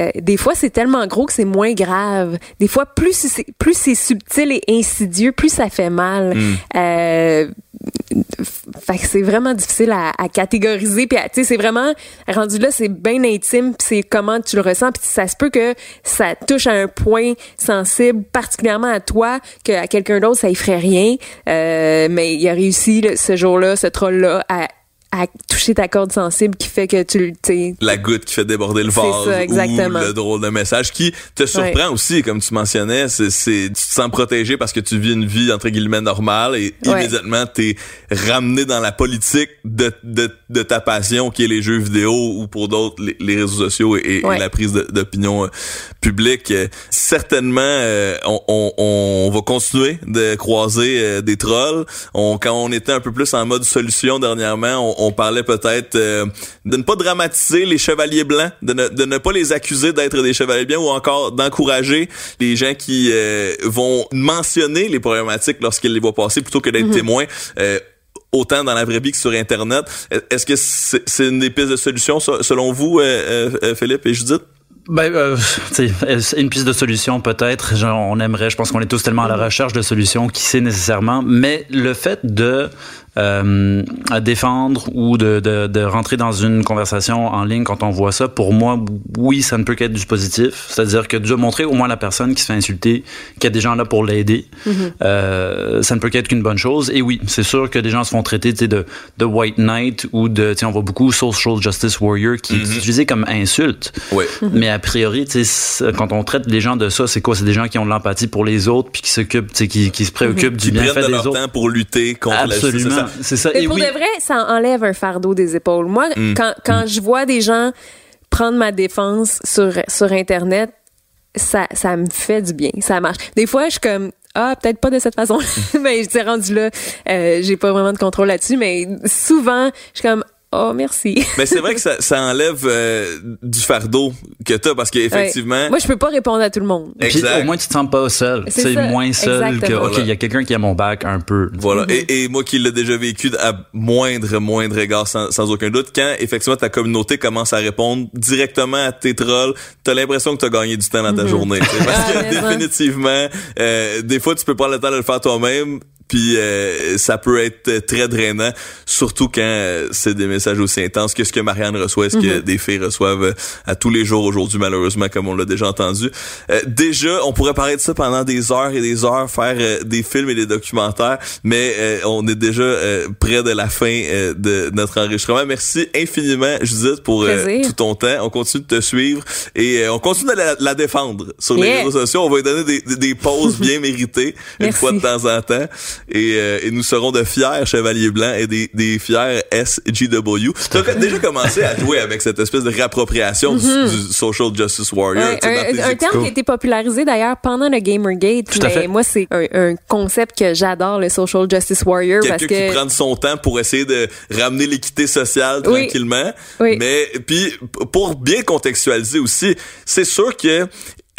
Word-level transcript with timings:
euh, 0.00 0.10
des 0.20 0.36
fois 0.36 0.54
c'est 0.54 0.70
tellement 0.70 1.06
gros 1.06 1.26
que 1.26 1.32
c'est 1.32 1.44
moins 1.44 1.72
grave. 1.72 2.38
Des 2.60 2.68
fois 2.68 2.86
plus 2.86 3.12
c'est 3.12 3.46
plus 3.58 3.74
c'est 3.74 3.94
subtil 3.94 4.52
et 4.52 4.62
insidieux, 4.68 5.32
plus 5.32 5.48
ça 5.48 5.68
fait 5.70 5.90
mal. 5.90 6.36
Euh, 6.76 7.48
fait 8.86 8.98
que 8.98 9.06
c'est 9.06 9.22
vraiment 9.22 9.54
difficile 9.54 9.92
à, 9.92 10.12
à 10.18 10.28
catégoriser 10.28 11.06
puis 11.06 11.18
tu 11.32 11.40
sais 11.40 11.44
c'est 11.44 11.56
vraiment 11.56 11.94
rendu 12.28 12.58
là 12.58 12.70
c'est 12.70 12.88
bien 12.88 13.24
intime 13.24 13.74
puis 13.74 13.86
c'est 13.88 14.02
comment 14.02 14.40
tu 14.40 14.56
le 14.56 14.62
ressens 14.62 14.92
puis 14.92 15.02
ça 15.04 15.26
se 15.26 15.34
peut 15.36 15.48
que 15.48 15.74
ça 16.02 16.34
touche 16.34 16.66
à 16.66 16.72
un 16.72 16.88
point 16.88 17.32
sensible 17.56 18.22
particulièrement 18.32 18.92
à 18.92 19.00
toi 19.00 19.40
que 19.64 19.72
à 19.72 19.86
quelqu'un 19.86 20.20
d'autre 20.20 20.38
ça 20.40 20.50
y 20.50 20.54
ferait 20.54 20.78
rien 20.78 21.16
Euh, 21.48 22.08
mais 22.10 22.34
il 22.34 22.48
a 22.48 22.52
réussi 22.52 23.00
là, 23.00 23.16
ce 23.16 23.34
jour-là 23.36 23.76
ce 23.76 23.86
troll 23.86 24.16
là 24.16 24.44
à 24.48 24.68
à 25.12 25.26
toucher 25.48 25.74
ta 25.74 25.88
corde 25.88 26.12
sensible 26.12 26.54
qui 26.56 26.68
fait 26.68 26.86
que 26.86 27.02
tu 27.02 27.18
le- 27.48 27.74
La 27.84 27.96
goutte 27.96 28.24
qui 28.24 28.34
fait 28.34 28.44
déborder 28.44 28.84
le 28.84 28.90
vase 28.90 29.24
ça, 29.24 29.42
exactement. 29.42 29.98
ou 29.98 30.02
le 30.04 30.12
drôle 30.12 30.40
de 30.40 30.48
message 30.50 30.92
qui 30.92 31.12
te 31.34 31.46
surprend 31.46 31.86
Ouais. 31.88 31.92
aussi, 31.92 32.22
comme 32.22 32.40
tu 32.40 32.54
mentionnais, 32.54 33.08
c'est, 33.08 33.28
c'est 33.30 33.66
tu 33.68 33.72
te 33.72 33.78
sens 33.94 34.08
protégé 34.10 34.56
parce 34.56 34.72
que 34.72 34.78
tu 34.78 34.98
vis 35.00 35.12
une 35.14 35.26
vie 35.26 35.50
entre 35.52 35.68
guillemets 35.68 36.00
normale 36.00 36.54
et 36.54 36.74
Ouais. 36.86 36.92
immédiatement 36.92 37.44
t'es 37.52 37.74
ramené 38.10 38.64
dans 38.64 38.78
la 38.78 38.92
politique 38.92 39.50
de, 39.64 39.92
de, 40.04 40.30
de 40.48 40.62
ta 40.62 40.78
passion 40.80 41.30
qui 41.30 41.42
est 41.44 41.48
les 41.48 41.60
jeux 41.62 41.78
vidéo 41.78 42.12
ou 42.12 42.46
pour 42.46 42.68
d'autres 42.68 43.02
les, 43.02 43.16
les 43.18 43.34
réseaux 43.34 43.64
sociaux 43.68 43.96
et, 43.96 44.22
la 44.38 44.48
prise 44.48 44.72
d'opinion 44.72 45.44
euh, 45.44 45.48
publique. 46.00 46.50
Euh, 46.52 46.68
certainement, 46.90 47.60
euh, 47.62 48.16
on, 48.24 48.40
on, 48.46 48.72
on 48.78 49.30
va 49.32 49.40
continuer 49.42 49.98
de 50.06 50.36
croiser 50.36 51.00
euh, 51.00 51.20
des 51.20 51.36
trolls. 51.36 51.84
On, 52.14 52.38
quand 52.38 52.52
on 52.54 52.70
était 52.70 52.92
un 52.92 53.00
peu 53.00 53.10
plus 53.12 53.34
en 53.34 53.44
mode 53.46 53.64
solution 53.64 54.18
dernièrement, 54.18 54.94
on, 54.98 54.99
on 55.00 55.12
parlait 55.12 55.42
peut-être 55.42 55.96
euh, 55.96 56.26
de 56.64 56.76
ne 56.76 56.82
pas 56.82 56.96
dramatiser 56.96 57.64
les 57.66 57.78
chevaliers 57.78 58.24
blancs, 58.24 58.52
de 58.62 58.72
ne, 58.72 58.88
de 58.88 59.04
ne 59.04 59.18
pas 59.18 59.32
les 59.32 59.52
accuser 59.52 59.92
d'être 59.92 60.20
des 60.22 60.32
chevaliers 60.32 60.66
blancs 60.66 60.82
ou 60.84 60.88
encore 60.90 61.32
d'encourager 61.32 62.08
les 62.38 62.54
gens 62.56 62.74
qui 62.74 63.10
euh, 63.12 63.52
vont 63.64 64.06
mentionner 64.12 64.88
les 64.88 65.00
problématiques 65.00 65.58
lorsqu'ils 65.60 65.92
les 65.92 66.00
voient 66.00 66.14
passer 66.14 66.42
plutôt 66.42 66.60
que 66.60 66.70
d'être 66.70 66.90
témoins. 66.90 67.24
euh, 67.58 67.78
autant 68.32 68.62
dans 68.62 68.74
la 68.74 68.84
vraie 68.84 69.00
vie 69.00 69.10
que 69.10 69.16
sur 69.18 69.32
Internet. 69.32 69.84
Est-ce 70.30 70.46
que 70.46 70.54
c'est 70.54 71.26
une 71.26 71.40
des 71.40 71.50
pistes 71.50 71.70
de 71.70 71.74
solution 71.76 72.20
so- 72.20 72.44
selon 72.44 72.72
vous, 72.72 73.00
euh, 73.00 73.50
euh, 73.64 73.74
Philippe 73.74 74.06
et 74.06 74.14
Judith? 74.14 74.42
Ben, 74.88 75.12
euh, 75.14 75.36
tu 75.74 75.88
sais, 75.88 76.40
une 76.40 76.48
piste 76.48 76.64
de 76.64 76.72
solution 76.72 77.20
peut-être. 77.20 77.74
On 77.84 78.18
aimerait, 78.20 78.48
je 78.50 78.56
pense 78.56 78.70
qu'on 78.70 78.80
est 78.80 78.86
tous 78.86 79.02
tellement 79.02 79.24
à 79.24 79.28
la 79.28 79.36
recherche 79.36 79.72
de 79.72 79.82
solutions, 79.82 80.28
qui 80.28 80.42
sait 80.42 80.60
nécessairement. 80.60 81.22
Mais 81.26 81.66
le 81.70 81.92
fait 81.92 82.20
de 82.24 82.70
euh, 83.16 83.82
à 84.10 84.20
défendre 84.20 84.88
ou 84.94 85.18
de, 85.18 85.40
de, 85.40 85.66
de, 85.66 85.80
rentrer 85.82 86.16
dans 86.16 86.30
une 86.30 86.62
conversation 86.62 87.26
en 87.26 87.44
ligne 87.44 87.64
quand 87.64 87.82
on 87.82 87.90
voit 87.90 88.12
ça, 88.12 88.28
pour 88.28 88.52
moi, 88.52 88.78
oui, 89.18 89.42
ça 89.42 89.58
ne 89.58 89.64
peut 89.64 89.74
qu'être 89.74 89.92
du 89.92 90.06
positif. 90.06 90.66
C'est-à-dire 90.68 91.08
que 91.08 91.16
de 91.16 91.34
montrer 91.34 91.64
au 91.64 91.72
moins 91.72 91.88
la 91.88 91.96
personne 91.96 92.36
qui 92.36 92.42
se 92.42 92.46
fait 92.46 92.52
insulter 92.52 93.02
qu'il 93.34 93.44
y 93.44 93.46
a 93.48 93.50
des 93.50 93.60
gens 93.60 93.74
là 93.74 93.84
pour 93.84 94.04
l'aider, 94.04 94.46
mm-hmm. 94.64 94.72
euh, 95.02 95.82
ça 95.82 95.96
ne 95.96 96.00
peut 96.00 96.08
qu'être 96.08 96.28
qu'une 96.28 96.42
bonne 96.42 96.56
chose. 96.56 96.92
Et 96.94 97.02
oui, 97.02 97.20
c'est 97.26 97.42
sûr 97.42 97.68
que 97.68 97.80
des 97.80 97.90
gens 97.90 98.04
se 98.04 98.10
font 98.10 98.22
traiter 98.22 98.52
de, 98.52 98.86
de 99.18 99.24
white 99.24 99.58
knight 99.58 100.06
ou 100.12 100.28
de, 100.28 100.54
on 100.62 100.70
voit 100.70 100.82
beaucoup 100.82 101.10
social 101.10 101.60
justice 101.60 102.00
warrior 102.00 102.36
qui 102.36 102.54
mm-hmm. 102.54 102.72
est 102.72 102.76
utilisé 102.76 103.06
comme 103.06 103.24
insulte. 103.26 103.92
Oui. 104.12 104.24
Mm-hmm. 104.40 104.50
Mais 104.52 104.68
a 104.68 104.78
priori, 104.78 105.26
quand 105.96 106.12
on 106.12 106.22
traite 106.22 106.46
les 106.46 106.60
gens 106.60 106.76
de 106.76 106.88
ça, 106.88 107.08
c'est 107.08 107.20
quoi? 107.20 107.34
C'est 107.34 107.44
des 107.44 107.54
gens 107.54 107.66
qui 107.66 107.78
ont 107.78 107.84
de 107.84 107.90
l'empathie 107.90 108.28
pour 108.28 108.44
les 108.44 108.68
autres 108.68 108.90
puis 108.92 109.02
qui 109.02 109.10
s'occupent, 109.10 109.52
qui, 109.52 109.90
qui 109.90 110.04
se 110.04 110.12
préoccupent 110.12 110.56
du 110.56 110.70
bienfait 110.70 111.08
des 111.08 111.14
autres. 111.14 111.32
temps 111.32 111.48
pour 111.48 111.68
lutter 111.68 112.14
contre 112.14 112.36
Absolument. 112.36 112.99
la 112.99 112.99
c'est 113.20 113.36
ça. 113.36 113.50
Mais 113.54 113.66
pour 113.66 113.76
de 113.76 113.92
vrai, 113.92 114.06
ça 114.18 114.46
enlève 114.48 114.84
un 114.84 114.92
fardeau 114.92 115.34
des 115.34 115.56
épaules. 115.56 115.86
Moi, 115.86 116.08
mm. 116.16 116.34
quand, 116.34 116.54
quand 116.64 116.84
je 116.86 117.00
vois 117.00 117.26
des 117.26 117.40
gens 117.40 117.72
prendre 118.30 118.56
ma 118.56 118.72
défense 118.72 119.40
sur, 119.44 119.72
sur 119.88 120.12
Internet, 120.12 120.70
ça, 121.34 121.66
ça 121.72 121.96
me 121.96 122.06
fait 122.10 122.42
du 122.42 122.54
bien. 122.54 122.70
Ça 122.80 123.00
marche. 123.00 123.18
Des 123.36 123.46
fois, 123.46 123.66
je 123.66 123.72
suis 123.72 123.80
comme, 123.80 124.10
ah, 124.34 124.54
peut-être 124.60 124.78
pas 124.78 124.90
de 124.90 124.98
cette 124.98 125.14
façon, 125.14 125.38
mais 125.80 126.04
je 126.04 126.10
suis 126.10 126.22
rendu 126.22 126.54
là, 126.54 126.70
euh, 127.08 127.40
j'ai 127.42 127.56
pas 127.56 127.72
vraiment 127.72 127.92
de 127.92 127.98
contrôle 127.98 128.28
là-dessus, 128.28 128.56
mais 128.56 128.86
souvent, 129.06 129.70
je 129.94 130.00
suis 130.00 130.08
comme, 130.08 130.24
Oh, 130.52 130.72
merci. 130.74 131.24
Mais 131.38 131.46
c'est 131.46 131.60
vrai 131.60 131.74
que 131.74 131.80
ça, 131.80 132.00
ça 132.00 132.20
enlève 132.22 132.64
euh, 132.64 133.18
du 133.40 133.60
fardeau 133.60 134.12
que 134.44 134.54
t'as 134.54 134.74
parce 134.74 134.90
qu'effectivement. 134.90 135.68
Moi, 135.68 135.78
je 135.78 135.86
peux 135.86 135.96
pas 135.96 136.08
répondre 136.08 136.42
à 136.42 136.50
tout 136.50 136.58
le 136.58 136.66
monde. 136.66 136.92
Exact. 136.98 137.42
au 137.42 137.44
moins, 137.44 137.56
tu 137.56 137.68
te 137.68 137.72
sens 137.72 137.88
pas 137.88 138.08
seul. 138.08 138.44
C'est 138.48 138.74
moins 138.74 139.12
seul 139.12 139.60
que, 139.60 139.74
OK, 139.74 139.98
il 139.98 140.06
y 140.06 140.10
a 140.10 140.16
quelqu'un 140.16 140.42
qui 140.42 140.52
a 140.52 140.58
mon 140.58 140.74
bac 140.74 141.04
un 141.04 141.20
peu. 141.20 141.50
Voilà. 141.56 141.86
Et, 141.88 142.24
et, 142.24 142.28
moi 142.28 142.42
qui 142.42 142.58
l'ai 142.58 142.72
déjà 142.72 142.96
vécu 142.96 143.30
à 143.38 143.52
moindre, 143.72 144.38
moindre 144.38 144.78
égard, 144.78 145.06
sans, 145.06 145.30
sans 145.30 145.52
aucun 145.52 145.70
doute, 145.70 145.92
quand 145.94 146.14
effectivement 146.18 146.56
ta 146.56 146.68
communauté 146.68 147.16
commence 147.16 147.52
à 147.52 147.58
répondre 147.58 148.08
directement 148.14 148.84
à 148.84 148.90
tes 148.90 149.14
trolls, 149.14 149.54
t'as 149.84 149.94
l'impression 149.94 150.34
que 150.34 150.40
t'as 150.40 150.48
gagné 150.48 150.76
du 150.76 150.88
temps 150.88 151.04
dans 151.04 151.14
ta 151.14 151.24
mm-hmm. 151.24 151.28
journée. 151.28 151.58
Parce 151.60 152.12
que 152.12 152.18
ah, 152.18 152.22
définitivement, 152.24 153.28
euh, 153.60 154.02
des 154.02 154.18
fois, 154.18 154.34
tu 154.34 154.44
peux 154.44 154.56
pas 154.56 154.66
le 154.66 154.80
temps 154.80 154.90
de 154.90 154.96
le 154.96 155.02
faire 155.02 155.20
toi-même 155.20 155.78
puis 156.10 156.36
euh, 156.36 156.98
ça 156.98 157.18
peut 157.18 157.40
être 157.40 157.86
très 157.86 158.08
drainant, 158.08 158.50
surtout 158.84 159.28
quand 159.28 159.40
euh, 159.42 159.86
c'est 159.92 160.14
des 160.14 160.26
messages 160.26 160.58
aussi 160.58 160.82
intenses 160.82 161.14
que 161.14 161.22
ce 161.22 161.32
que 161.32 161.38
Marianne 161.38 161.76
reçoit, 161.76 162.10
ce 162.10 162.16
que 162.16 162.38
mhm. 162.38 162.40
des 162.40 162.58
filles 162.58 162.80
reçoivent 162.80 163.22
euh, 163.22 163.32
à 163.64 163.76
tous 163.76 163.90
les 163.90 164.04
jours 164.04 164.24
aujourd'hui, 164.24 164.58
malheureusement, 164.58 165.06
comme 165.08 165.28
on 165.28 165.36
l'a 165.36 165.44
déjà 165.44 165.68
entendu. 165.68 166.10
déjà, 166.66 167.24
on 167.24 167.32
pourrait 167.32 167.54
parler 167.54 167.76
de 167.76 167.80
ça 167.80 167.94
pendant 167.94 168.24
des 168.24 168.50
heures 168.50 168.72
et 168.72 168.80
des 168.80 169.04
heures, 169.04 169.30
faire 169.30 169.84
des 169.84 170.02
films 170.02 170.30
et 170.30 170.34
des 170.34 170.46
documentaires, 170.46 171.18
mais 171.44 172.00
on 172.04 172.26
est 172.26 172.34
déjà 172.34 172.74
près 173.20 173.44
de 173.44 173.50
la 173.50 173.68
fin 173.68 174.02
de 174.36 174.70
notre 174.74 175.00
enregistrement. 175.00 175.46
Merci 175.46 175.86
infiniment, 175.94 176.56
Judith, 176.60 177.04
pour 177.04 177.24
tout 177.24 177.72
ton 177.72 177.94
temps. 177.94 178.16
On 178.22 178.30
continue 178.30 178.64
de 178.64 178.76
te 178.78 178.80
suivre 178.80 179.22
et 179.54 179.88
on 179.88 180.00
continue 180.00 180.32
de 180.32 180.64
la, 180.64 180.74
défendre 180.74 181.26
sur 181.38 181.54
les 181.54 181.82
réseaux 181.82 182.00
sociaux. 182.00 182.22
On 182.24 182.30
va 182.30 182.36
lui 182.38 182.42
donner 182.42 182.64
des, 182.64 182.96
des 182.96 183.14
pauses 183.14 183.60
bien 183.60 183.78
méritées 183.78 184.34
une 184.58 184.72
fois 184.72 184.90
de 184.90 184.98
temps 184.98 185.24
en 185.26 185.40
temps 185.40 185.68
et, 186.08 186.34
euh, 186.34 186.58
et, 186.62 186.70
nous 186.70 186.82
serons 186.82 187.12
de 187.12 187.24
fiers 187.24 187.64
chevaliers 187.64 188.10
blancs 188.10 188.34
et 188.38 188.46
des, 188.46 188.70
des 188.74 188.98
fiers 188.98 189.40
SGW. 189.52 190.52
Tu 190.70 190.78
as 190.78 190.94
déjà 190.94 191.18
commencé 191.18 191.62
à 191.62 191.76
jouer 191.78 191.98
avec 191.98 192.22
cette 192.22 192.38
espèce 192.38 192.64
de 192.64 192.70
réappropriation 192.70 193.54
du, 193.54 193.66
mm-hmm. 193.66 194.12
social 194.12 194.48
justice 194.54 194.92
warrior. 194.92 195.24
un, 195.42 195.90
un 195.90 195.94
terme 195.94 196.20
qui 196.20 196.26
a 196.26 196.30
été 196.30 196.42
popularisé 196.42 197.04
d'ailleurs 197.04 197.36
pendant 197.42 197.68
le 197.68 197.78
Gamergate. 197.78 198.46
mais 198.62 198.86
moi, 198.86 199.02
c'est 199.02 199.26
un, 199.30 199.46
un, 199.52 199.74
concept 199.88 200.38
que 200.38 200.54
j'adore, 200.54 200.98
le 200.98 201.08
social 201.08 201.46
justice 201.50 201.82
warrior. 201.84 202.22
Quelqu'un 202.22 202.46
que... 202.46 202.68
qui 202.68 202.74
prend 202.74 202.88
son 202.88 203.16
temps 203.16 203.36
pour 203.36 203.58
essayer 203.60 203.84
de 203.84 204.08
ramener 204.30 204.66
l'équité 204.66 205.06
sociale 205.06 205.62
tranquillement. 205.62 206.32
Oui. 206.60 206.76
Mais 206.78 207.08
puis 207.26 207.54
pour 207.92 208.16
bien 208.16 208.42
contextualiser 208.42 209.18
aussi, 209.18 209.54
c'est 209.84 210.04
sûr 210.04 210.36
que 210.36 210.66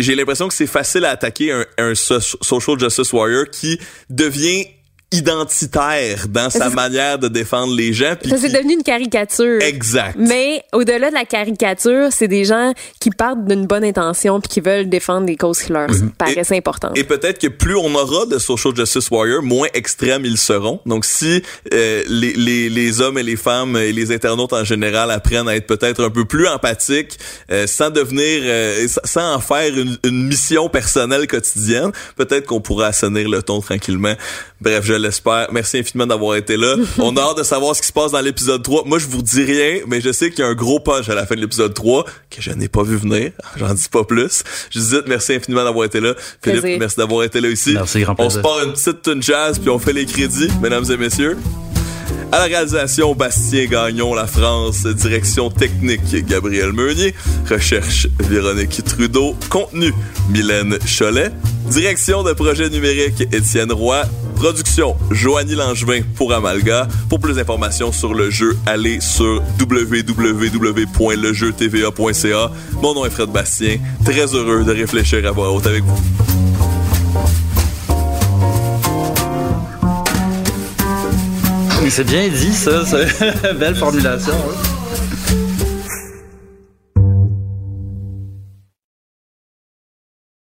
j'ai 0.02 0.16
l'impression 0.16 0.48
que 0.48 0.54
c'est 0.54 0.68
facile 0.68 1.06
à 1.06 1.12
attaquer 1.12 1.52
un, 1.52 1.66
un 1.78 1.96
social 1.96 2.80
justice 2.80 3.14
warrior 3.14 3.46
qui 3.52 3.80
devient 4.10 4.68
identitaire 5.12 6.28
dans 6.30 6.50
sa 6.50 6.70
manière 6.70 7.20
de 7.20 7.28
défendre 7.28 7.76
les 7.76 7.92
gens. 7.92 8.14
Ça 8.28 8.38
c'est 8.38 8.52
devenu 8.52 8.76
une 8.76 8.84
caricature. 8.84 9.62
Exact. 9.62 10.16
Mais 10.18 10.64
au-delà 10.72 11.10
de 11.10 11.14
la 11.14 11.26
caricature, 11.26 12.08
c'est 12.12 12.30
des 12.30 12.46
gens 12.46 12.74
qui 13.00 13.10
partent 13.10 13.46
d'une 13.46 13.68
bonne 13.68 13.84
intention 13.84 14.40
puis 14.40 14.50
qui 14.50 14.62
veulent 14.62 14.88
défendre 14.88 15.26
des 15.26 15.36
causes 15.36 15.62
qui 15.62 15.74
leur 15.74 15.90
mhm. 15.90 16.12
paraissent 16.12 16.54
importantes. 16.54 16.98
Et 16.98 17.04
peut-être 17.04 17.40
que 17.40 17.48
plus 17.48 17.76
on 17.76 17.94
aura 17.94 18.26
de 18.26 18.40
social 18.40 18.74
justice 18.76 19.10
warriors, 19.12 19.44
moins 19.44 19.68
extrêmes 19.74 20.24
ils 20.24 20.38
seront. 20.38 20.80
Donc 20.86 21.04
si 21.04 21.44
euh, 21.74 22.04
les, 22.08 22.34
les, 22.34 22.70
les, 22.70 23.02
hommes 23.02 23.18
et 23.18 23.24
les 23.24 23.36
femmes 23.36 23.76
et 23.76 23.92
les 23.92 24.14
internautes 24.14 24.54
en 24.54 24.64
général 24.64 25.12
apprennent 25.12 25.50
à 25.50 25.56
être 25.56 25.68
peut-être 25.68 26.04
un 26.04 26.10
peu 26.10 26.24
plus 26.24 26.48
empathiques, 26.48 27.20
euh, 27.52 27.68
sans 27.68 27.90
devenir, 27.90 28.42
euh, 28.44 28.88
sans 29.04 29.36
en 29.36 29.40
faire 29.40 29.78
une, 29.78 29.98
une 30.06 30.28
mission 30.28 30.70
personnelle 30.70 31.28
quotidienne, 31.28 31.92
peut-être 32.16 32.46
qu'on 32.46 32.62
pourra 32.62 32.88
assainir 32.88 33.28
le 33.28 33.44
ton 33.44 33.60
tranquillement. 33.60 34.14
Bref, 34.62 34.86
je 34.86 35.01
l'espère. 35.02 35.48
Merci 35.52 35.80
infiniment 35.80 36.08
d'avoir 36.08 36.36
été 36.36 36.58
là. 36.58 36.76
On 37.00 37.16
a 37.18 37.22
hâte 37.22 37.38
de 37.38 37.44
savoir 37.44 37.76
ce 37.76 37.82
qui 37.82 37.88
se 37.88 37.94
passe 37.94 38.12
dans 38.12 38.22
l'épisode 38.22 38.64
3. 38.64 38.84
Moi, 38.86 39.00
je 39.00 39.08
vous 39.08 39.22
dis 39.22 39.44
rien, 39.44 39.80
mais 39.88 40.02
je 40.02 40.12
sais 40.12 40.30
qu'il 40.30 40.40
y 40.40 40.44
a 40.44 40.48
un 40.48 40.56
gros 40.56 40.80
punch 40.80 41.10
à 41.10 41.16
la 41.16 41.26
fin 41.26 41.36
de 41.36 41.42
l'épisode 41.42 41.74
3 41.74 42.06
que 42.30 42.42
je 42.42 42.52
n'ai 42.52 42.68
pas 42.68 42.84
vu 42.84 42.96
venir. 42.96 43.32
J'en 43.58 43.74
dis 43.74 43.90
pas 43.90 44.04
plus. 44.04 44.44
Je 44.70 44.80
vous 44.80 44.86
dis 44.86 45.02
merci 45.08 45.34
infiniment 45.34 45.64
d'avoir 45.64 45.86
été 45.86 46.00
là. 46.00 46.14
Philippe, 46.44 46.80
merci 46.80 46.98
d'avoir 46.98 47.24
été 47.24 47.42
là 47.42 47.50
aussi. 47.50 47.74
Merci, 47.74 48.02
grand 48.02 48.16
On 48.20 48.30
se 48.30 48.40
part 48.40 48.64
une 48.64 48.74
petite 48.74 49.02
tune 49.02 49.22
jazz 49.22 49.60
puis 49.60 49.70
on 49.70 49.80
fait 49.80 49.94
les 49.94 50.06
crédits, 50.06 50.50
mesdames 50.62 50.86
et 50.90 50.98
messieurs. 50.98 51.38
À 52.34 52.40
la 52.40 52.46
réalisation, 52.46 53.14
Bastien 53.14 53.66
Gagnon, 53.66 54.14
la 54.14 54.26
France. 54.26 54.86
Direction 54.86 55.50
technique, 55.50 56.16
Gabriel 56.26 56.72
Meunier. 56.72 57.14
Recherche, 57.50 58.08
Véronique 58.20 58.82
Trudeau. 58.86 59.36
Contenu, 59.50 59.94
Mylène 60.30 60.78
Cholet. 60.86 61.30
Direction 61.70 62.24
de 62.24 62.32
projet 62.32 62.70
numérique, 62.70 63.28
Étienne 63.34 63.74
Roy. 63.74 64.06
Production, 64.38 64.96
Joanie 65.12 65.56
Langevin 65.56 66.04
pour 66.16 66.32
Amalga. 66.32 66.88
Pour 67.10 67.20
plus 67.20 67.36
d'informations 67.36 67.92
sur 67.92 68.14
le 68.14 68.30
jeu, 68.30 68.58
allez 68.66 69.02
sur 69.02 69.44
www.lejeutva.ca. 69.60 72.52
Mon 72.82 72.94
nom 72.94 73.06
est 73.06 73.10
Fred 73.10 73.30
Bastien. 73.30 73.76
Très 74.06 74.34
heureux 74.34 74.64
de 74.64 74.72
réfléchir 74.72 75.28
à 75.28 75.32
voix 75.32 75.52
haute 75.52 75.68
avec 75.68 75.84
vous. 75.84 76.00
C'est 81.92 82.06
bien 82.06 82.30
dit, 82.30 82.54
ça. 82.54 82.84
Belle 83.60 83.76
formulation. 83.76 84.32
Hein. 84.34 84.81